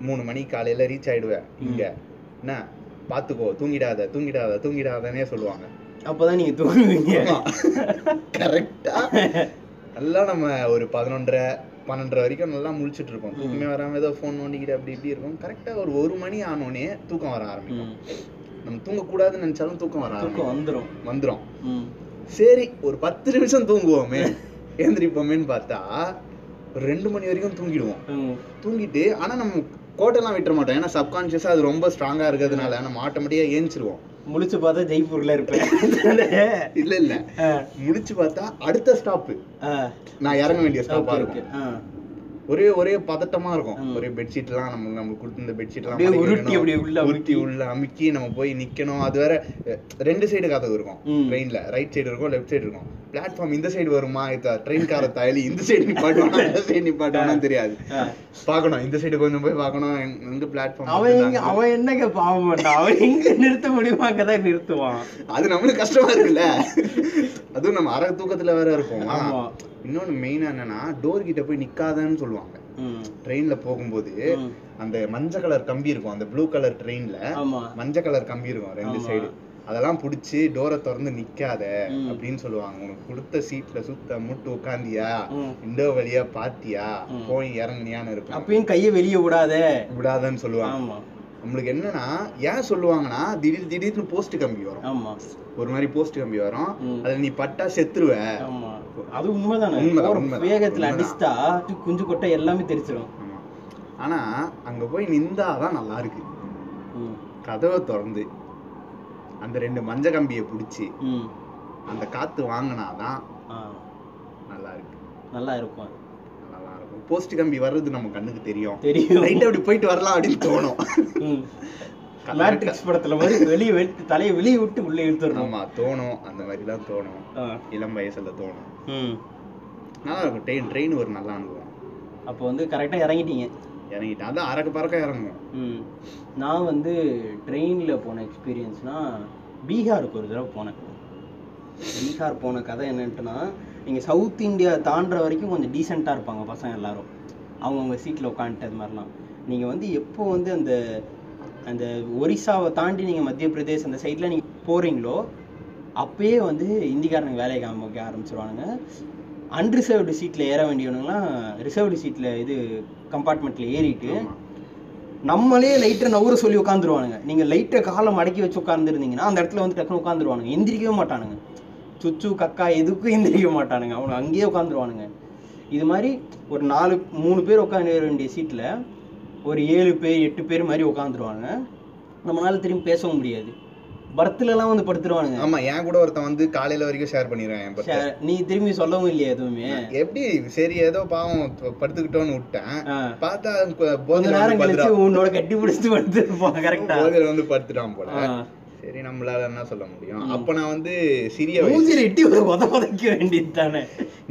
மூணு 0.00 0.22
மணி 0.22 0.44
காலையில 0.44 0.86
ரீச் 0.86 1.10
ஆயிடுவேன் 1.10 1.46
இங்க. 1.60 1.82
என்ன? 2.40 2.54
பார்த்துக்கோ 3.10 3.46
தூங்கிடாத 3.60 4.08
தூங்கிடாத 4.14 4.58
தூங்கிடாதனே 4.64 5.22
சொல்லுவாங்க. 5.22 5.64
அப்பதான் 6.04 6.34
நீங்க 6.34 6.62
தூங்குவீங்க. 6.62 7.14
கரெக்டா 8.38 8.94
நல்லா 9.94 10.24
நம்ம 10.24 10.68
ஒரு 10.68 10.88
பதினொன்றரை 10.92 11.44
பன்னெண்டரை 11.88 12.20
வரைக்கும் 12.20 12.50
நல்லா 12.50 12.70
முழிச்சிட்டு 12.70 13.08
இருக்கோம் 13.08 13.34
தூக்கமே 13.34 13.64
வராம 13.64 13.96
ஏதோ 13.96 14.08
ஃபோன் 14.08 14.38
நோண்டிக்கிட்டு 14.40 14.74
அப்படி 14.74 14.92
இப்படி 14.92 15.08
இருக்கும். 15.08 15.38
கரெக்டா 15.44 15.76
ஒரு 15.76 16.02
ஒரு 16.02 16.14
மணி 16.14 16.44
ஆனோடனே 16.44 16.96
தூக்கம் 17.06 17.30
வர 17.30 17.44
ஆரம்பிக்கும். 17.44 17.92
நம்ம 18.64 18.80
தூங்கக்கூடாதுன்னு 18.86 19.44
நினைச்சாலும் 19.46 19.76
தூக்கம் 19.76 20.00
வர 20.00 20.14
தூக்கம் 20.14 20.46
ஆரம்பிக்கும். 20.46 20.50
வந்துரும். 20.50 20.88
வந்துரும். 21.06 21.38
ம். 21.62 21.84
சரி 22.26 22.70
ஒரு 22.80 22.96
பத்து 22.96 23.32
நிமிஷம் 23.32 23.68
தூங்குவோமே. 23.68 24.22
எந்திரிப்போமேன்னு 24.76 25.48
பார்த்தா 25.54 25.80
ரெண்டு 26.74 27.10
மணி 27.10 27.26
வரைக்கும் 27.26 27.58
தூங்கிடுவோம். 27.60 28.02
தூங்கிட்டு 28.64 29.14
ஆனா 29.14 29.34
நம்ம 29.34 29.52
கோட்டெல்லாம் 30.00 30.36
விட்டுற 30.36 30.54
மாட்டோம். 30.54 30.76
ஏன்னா 30.78 30.90
சப்கான்ஷியஸா 30.94 31.50
அது 31.54 31.62
ரொம்ப 31.62 31.88
ஸ்ட்ராங்கா 31.88 32.26
இருக்கிறதுனால 32.30 32.80
நம்ம 32.82 33.02
ஆட்டோமேட்டிக்கா 33.06 33.46
ஏஞ்சிருவோம். 33.56 34.00
முழிச்சு 34.32 34.56
பார்த்தா 34.62 34.82
ஜெய்ப்பூர்ல 34.90 35.34
இருப்பேன். 35.36 35.62
இல்ல 36.82 36.94
இல்ல. 37.02 37.14
முடிச்சு 37.86 38.14
பார்த்தா 38.14 38.44
அடுத்த 38.58 38.94
ஸ்டாப் 38.94 39.30
நான் 40.18 40.36
இறங்க 40.36 40.60
வேண்டிய 40.62 40.82
ஸ்டாப்பா 40.82 41.14
இருக்கும். 41.14 41.48
ஒரே 42.50 42.68
ஒரே 42.68 42.96
பதட்டமா 42.96 43.52
இருக்கும். 43.52 43.96
ஒரே 43.96 44.08
பெட்ஷீட் 44.08 44.46
எல்லாம் 44.46 44.70
நம்ம 44.70 44.88
நம்ம 44.88 45.12
கொடுத்த 45.12 45.52
பெட்ஷீட் 45.52 45.76
எல்லாம் 45.76 45.92
அப்படியே 45.92 46.16
மடக்கி 46.16 46.20
உருட்டி. 46.20 46.54
அப்படியே 46.54 46.76
உள்ள 46.76 47.04
உருட்டி 47.04 47.34
உள்ள 47.34 47.66
அமுக்கி 47.66 48.10
நம்ம 48.10 48.28
போய் 48.28 48.54
நிக்கணும். 48.54 48.98
அது 48.98 49.18
வேற 49.18 49.44
ரெண்டு 49.98 50.26
சைடு 50.26 50.48
கதவு 50.48 50.74
இருக்கும். 50.74 50.98
ட்ரெயின்ல 51.32 51.70
ரைட் 51.70 51.92
சைடு 51.92 51.96
இருக்கும் 51.96 52.32
லெஃப்ட் 52.32 52.50
சைடு 52.50 52.70
இருக்கும். 52.70 52.98
பிளாட்ஃபார்ம் 53.12 53.52
இந்த 53.52 53.68
சைடு 53.68 53.86
வருமா? 53.86 54.28
ட்ரெயின் 54.28 54.86
கார 54.86 55.06
தாயலி 55.06 55.36
இந்த 55.36 55.62
சைடு 55.62 55.80
நிப்பாட்டுவானா? 55.90 56.64
இந்த 56.72 56.90
சைடு 56.90 56.94
நிப்பாட்டுவானான்னு 56.94 57.38
தெரியாது. 57.38 57.76
ஆ. 57.92 58.08
பார்க்கணும். 58.44 58.84
இந்த 58.84 58.96
சைடு 58.96 59.16
கொஞ்சம் 59.16 59.40
போய் 59.40 59.52
பார்க்கணும். 59.52 60.20
எங்க- 60.32 60.46
பிளாட்ஃபார்ம் 60.46 60.84
அவன் 60.84 61.34
அவன் 61.34 61.70
என்னங்க 61.70 62.08
பாவம் 62.08 62.56
அவன் 62.56 62.98
எங்க 62.98 63.32
நிறுத்த 63.32 63.68
முடியுமா 63.68 64.10
அங்கதான் 64.10 64.40
நிறுத்துவான். 64.40 64.96
அது 65.26 65.48
நம்மளுக்கு 65.48 65.76
கஷ்டமா 65.76 66.12
இருக்குல்ல. 66.12 66.62
அதுவும் 67.54 67.74
நம்ம 67.74 67.92
அரை 67.92 68.08
தூக்கத்துல 68.10 68.54
வேற 68.54 68.72
இருப்போம். 68.72 69.06
இன்னொன்னு 69.84 70.14
மெயினா 70.22 70.48
என்னன்னா 70.52 70.80
டோர் 71.02 71.22
கிட்ட 71.22 71.42
போய் 71.42 71.62
நிக்காதன்னு 71.62 72.16
சொல்லுவாங்க. 72.16 72.56
ட்ரெயின்ல 73.24 73.54
போகும்போது. 73.60 74.12
அந்த 74.78 75.06
மஞ்சள் 75.08 75.40
கலர் 75.40 75.64
கம்பி 75.64 75.88
இருக்கும் 75.88 76.12
அந்த 76.12 76.26
ப்ளூ 76.26 76.48
கலர் 76.48 76.76
ட்ரெயின்ல 76.76 77.16
மஞ்சள் 77.74 78.02
கலர் 78.02 78.24
கம்பி 78.24 78.48
இருக்கும் 78.48 78.74
ரெண்டு. 78.74 78.98
சைடு 79.08 79.28
அதெல்லாம் 79.66 79.98
புடிச்சு 79.98 80.38
டோரை 80.54 80.80
திறந்து 80.80 81.10
நிக்காத. 81.10 81.64
அப்படின்னு 82.10 82.34
சொல்லுவாங்க. 82.36 82.78
உனக்கு 82.84 83.08
கொடுத்த 83.08 83.42
சீட்ல 83.48 83.80
சுத்த 83.80 84.18
முட்டு 84.18 84.48
உட்காந்தியா 84.48 85.10
ம். 85.32 85.52
விண்டோ 85.60 85.86
வழியா 85.90 86.26
பாத்தியா. 86.32 86.86
போய் 87.28 87.58
இறங்குனியான்னு 87.58 88.12
இருக்கும் 88.12 88.38
அப்பயும் 88.38 88.70
கைய 88.70 88.90
வெளிய 88.92 89.18
விடாத. 89.20 89.52
விடாதன்னு 89.98 90.42
சொல்லுவாங்க. 90.44 90.76
நம்மளுக்கு 91.40 91.72
என்னன்னா 91.72 92.04
ஏன் 92.44 92.66
சொல்லுவாங்கன்னா 92.68 93.38
திடீர் 93.38 93.66
திடீர்னு 93.66 94.04
போஸ்ட் 94.04 94.36
கம்பி 94.38 94.64
வரும். 94.64 94.84
ஆமா. 94.84 95.12
ஒரு 95.56 95.70
மாதிரி 95.70 95.86
போஸ்ட் 95.86 96.18
கம்பி 96.18 96.38
வரும். 96.38 96.70
அதுல 96.96 97.16
நீ 97.16 97.30
பட்டா 97.30 97.64
செத்துருவ. 97.76 98.14
ஆமா. 98.46 98.70
அது 99.12 99.28
உண்மைதானே? 99.32 99.78
உண்மைதான், 99.80 100.44
வேகத்துல. 100.44 100.90
அடிச்சிட்டா 100.90 101.32
குஞ்சு 101.84 102.04
கொட்டை 102.04 102.30
எல்லாமே 102.30 102.64
தெரிச்சிடும். 102.64 103.10
ஆனா 103.98 104.18
அங்க 104.64 104.84
போய் 104.84 105.06
நின்றாதான் 105.06 105.72
நல்லா 105.72 105.98
இருக்கு 105.98 106.22
கதவை 107.46 107.84
திறந்து 107.84 108.22
அந்த 109.40 109.58
ரெண்டு 109.58 109.80
மஞ்ச 109.82 110.12
கம்பியை 110.12 110.44
பிடிச்சி 110.44 110.86
ம். 111.02 111.26
அந்த 111.88 112.06
காத்து 112.06 112.42
வாங்கினாதான் 112.44 113.20
நல்லா 114.48 114.70
இருக்கு 114.72 114.96
நல்லா 115.32 115.54
இருக்கும் 115.56 115.90
போஸ்ட் 117.10 117.36
கம்பி 117.36 117.58
வர்றது 117.60 117.90
நம்ம 117.90 118.08
கண்ணுக்கு 118.08 118.42
தெரியும். 118.42 118.78
தெரியும். 118.80 119.22
லைட் 119.22 119.44
அப்படி 119.44 119.58
போயிட்டு 119.58 119.86
வரலாம் 119.86 120.20
அப்படின்னு 120.20 120.48
தோணும். 120.48 121.44
மேட்ரிக்ஸ் 122.26 122.86
படத்துல 122.86 123.18
மாதிரி 123.18 123.44
வெளிய 123.44 123.72
வெட்டு 123.72 124.04
தலையை 124.04 124.34
வெளிய 124.34 124.60
விட்டு 124.60 124.84
உள்ள 124.84 125.02
இழுத்துடணும். 125.02 125.44
ஆமா 125.44 125.68
தோணும். 125.76 126.20
அந்த 126.20 126.44
மாதிரிலாம் 126.44 126.80
தோணும். 126.90 127.20
ஆ, 127.38 127.56
இளம் 127.70 127.96
வயசுல 127.96 128.32
தோணும். 128.40 129.18
நல்லா 130.04 130.20
இருக்கும் 130.20 130.44
ட்ரெயின் 130.44 130.72
ட்ரெயின் 130.72 130.96
ஒரு 130.96 131.10
நல்ல 131.10 131.32
அனுபவம். 131.32 131.68
அப்போ 132.24 132.46
வந்து 132.46 132.64
கரெக்டா 132.64 133.00
இறங்கிட்டீங்க. 133.06 133.50
இறங்கிட்டேன். 133.90 134.28
அதான் 134.30 134.48
அறக்க 134.52 134.70
பறக்க 134.70 134.96
இறங்கும். 134.96 135.84
நான் 136.36 136.64
வந்து 136.64 136.92
ட்ரெயின்ல 137.46 138.00
போன 138.06 138.22
எக்ஸ்பீரியன்ஸ்னா 138.22 139.10
பீகாருக்கு 139.68 140.12
ஒரு 140.12 140.28
தடவை 140.28 140.50
போனேன். 140.56 140.78
பீகார் 141.80 142.40
போன 142.40 142.62
கதை 142.62 142.90
என்னன்ட்டுனா 142.90 143.50
நீங்கள் 143.86 144.04
சவுத் 144.08 144.42
இந்தியா 144.48 144.72
தாண்டுற 144.88 145.18
வரைக்கும் 145.24 145.52
கொஞ்சம் 145.54 145.72
டீசெண்டாக 145.76 146.16
இருப்பாங்க 146.16 146.42
பசங்க 146.52 146.78
எல்லாரும். 146.78 147.08
அவங்கவுங்க 147.64 147.96
சீட்டில் 148.04 148.30
உட்காந்துட்டு 148.32 148.68
அது 148.68 148.78
மாதிரிலாம். 148.80 149.10
நீங்கள் 149.50 149.70
வந்து 149.72 149.86
எப்போ 150.00 150.22
வந்து 150.34 150.50
அந்த 150.58 150.72
அந்த 151.70 151.84
ஒரிசாவை 152.22 152.68
தாண்டி 152.78 153.02
நீங்கள் 153.08 153.26
மத்திய 153.28 153.48
பிரதேஷ் 153.54 153.86
அந்த 153.88 153.98
சைடில் 154.04 154.30
நீங்கள் 154.32 154.66
போகிறீங்களோ 154.68 155.16
அப்பயே 156.02 156.36
வந்து 156.48 156.66
இந்திக்காரனுங்க 156.94 157.40
வேலையை 157.42 157.60
காமிக்க 157.62 157.98
ஆரம்பிச்சிருவானுங்க. 158.08 158.64
அன்ரிசர்வ்டு 159.58 160.12
சீட்டில் 160.20 160.48
ஏற 160.52 160.60
வேண்டியவனுங்களாம் 160.68 161.28
ரிசர்வ்டு 161.66 161.96
சீட்டில் 162.02 162.28
இது 162.42 162.56
கம்பார்ட்மெண்ட்டில் 163.14 163.72
ஏறிட்டு. 163.78 164.12
நம்மளே 165.30 165.72
லைட்டை 165.82 166.10
நவுற 166.12 166.34
சொல்லி 166.42 166.58
உட்காந்துருவானுங்க 166.60 167.16
நீங்க 167.28 167.44
லைட்டை 167.52 167.80
காலை 167.88 168.10
மடக்கி 168.18 168.40
வச்சு 168.44 168.60
உட்காந்துருந்தீங்கன்னா 168.62 169.26
அந்த 169.30 169.40
இடத்துல 169.42 169.64
வந்து 169.64 169.78
டக்குனு 169.78 170.00
உட்காந்துருவானுங்க 170.02 170.52
எந்திரிக்கவே 170.56 170.94
மாட்டானுங்க. 171.00 171.36
சுச்சு 172.02 172.28
கக்கா 172.42 172.66
எதுக்கும் 172.80 173.14
எந்திரிக்க 173.16 173.50
மாட்டானுங்க. 173.56 173.96
அவனுங்க 173.98 174.20
அங்கேயே 174.20 174.48
உட்காந்துருவானுங்க 174.50 175.06
இது 175.76 175.84
மாதிரி 175.90 176.10
ஒரு 176.54 176.62
நாலு 176.74 176.94
மூணு 177.24 177.40
பேர் 177.48 177.64
உட்காந்து 177.64 177.98
வேண்டிய 178.06 178.28
சீட்டில் 178.36 178.64
ஒரு 179.50 179.60
ஏழு 179.78 179.92
பேர் 180.04 180.24
எட்டு 180.28 180.42
பேர் 180.50 180.68
மாதிரி 180.70 180.84
உட்காந்துருவாங்க 180.92 181.46
நம்மளால 182.28 182.60
திரும்பி 182.64 182.88
பேசவும் 182.88 183.18
முடியாது. 183.18 183.50
பர்த்லலாம் 184.18 184.70
வந்து 184.70 184.84
படுத்துருவானுங்க. 184.86 185.38
ஆமா 185.44 185.58
என் 185.72 185.84
கூட 185.88 185.96
ஒருத்தன் 186.02 186.26
வந்து 186.28 186.44
காலையில 186.56 186.86
வரைக்கும் 186.86 187.10
ஷேர் 187.12 187.30
பண்ணிடுவேன் 187.30 188.16
நீ 188.28 188.34
திரும்பி 188.48 188.72
சொல்லவும் 188.80 189.10
இல்லையா 189.12 189.32
எதுவுமே? 189.34 189.68
எப்படி 190.02 190.22
சரி 190.56 190.76
ஏதோ 190.86 191.00
பாவம் 191.12 191.42
படுத்துக்கிட்டோன்னு 191.80 192.36
விட்டேன். 192.38 192.72
பார்த்தா 193.24 193.52
கொஞ்ச 194.10 194.32
நேரம் 194.36 194.62
கழிச்சு 194.62 194.90
உன்னோட 195.06 195.28
கட்டி 195.36 195.56
பிடிச்சிட்டு 195.60 195.94
படுத்துருப்பான் 195.96 196.64
கரெக்டா 196.66 196.96
வந்து 197.30 197.46
படுத்துட்டான் 197.52 197.96
போல. 198.00 198.10
சரி 198.90 199.02
நம்மளால 199.06 199.42
என்ன 199.48 199.62
சொல்ல 199.64 199.84
முடியும். 199.90 200.22
அப்ப 200.34 200.52
நான் 200.52 200.70
வந்து 200.72 200.92
சிறிய 201.34 201.58
மூஞ்சில 201.66 202.04
எட்டி 202.06 202.22
ஒரு 202.28 202.38
உத 202.52 202.64
உதைக்க 202.76 203.02
வேண்டியது 203.12 203.50
தானே? 203.58 203.82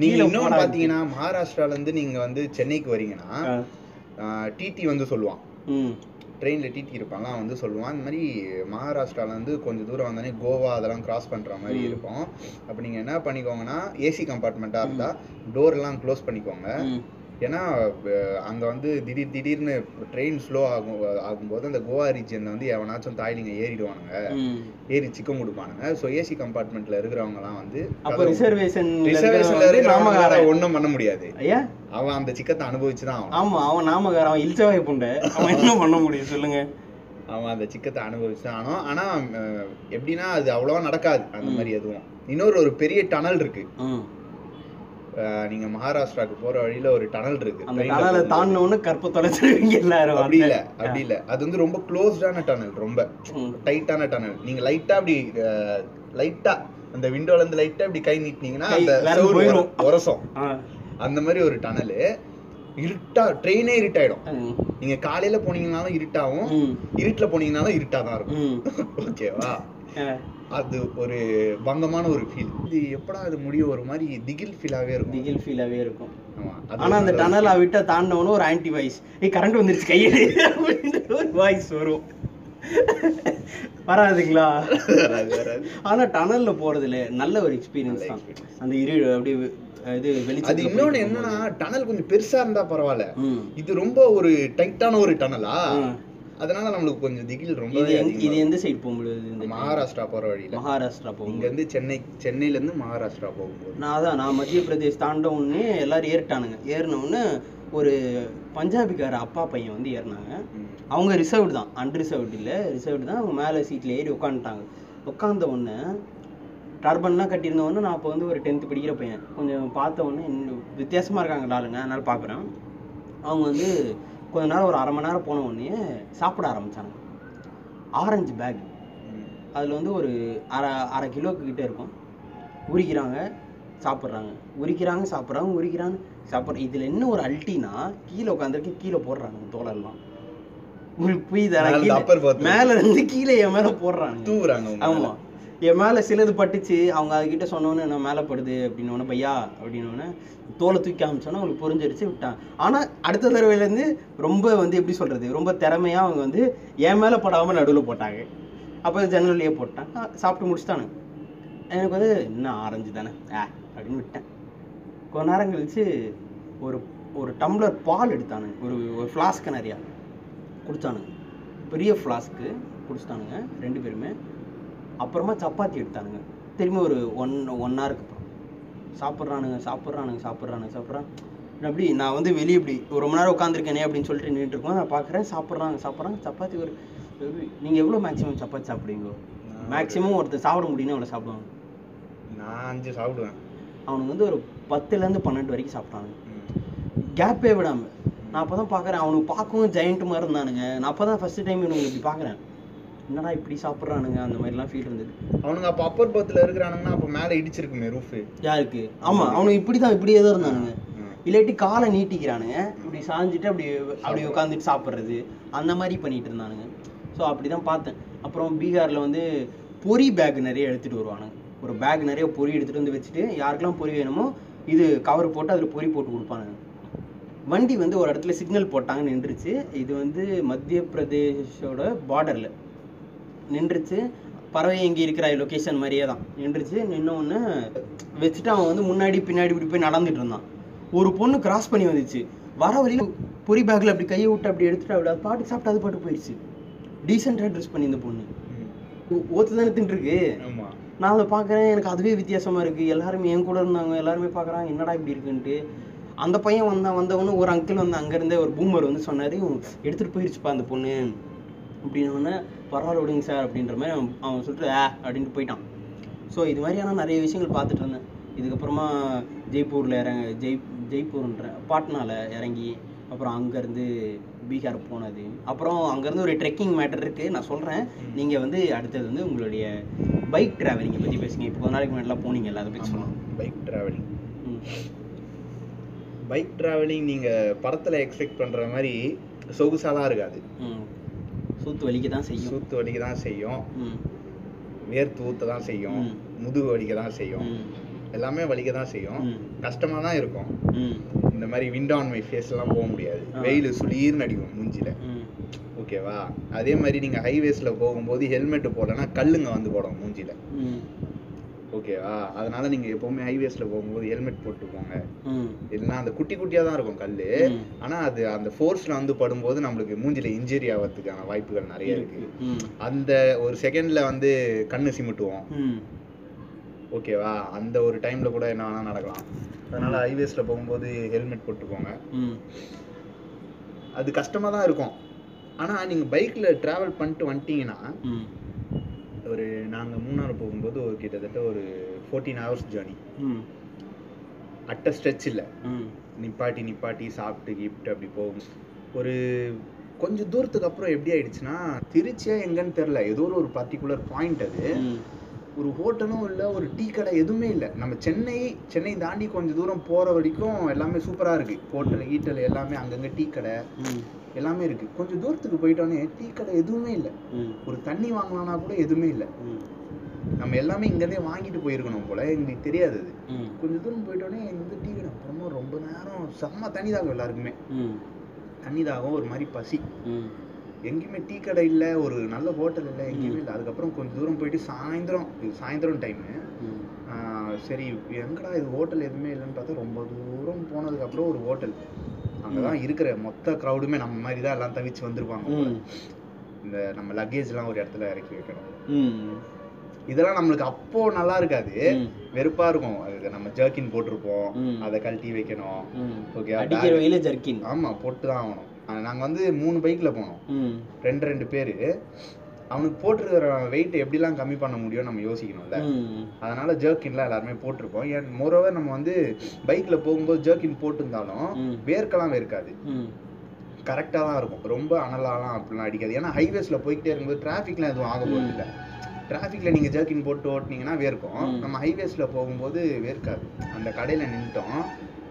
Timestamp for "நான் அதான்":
103.82-104.20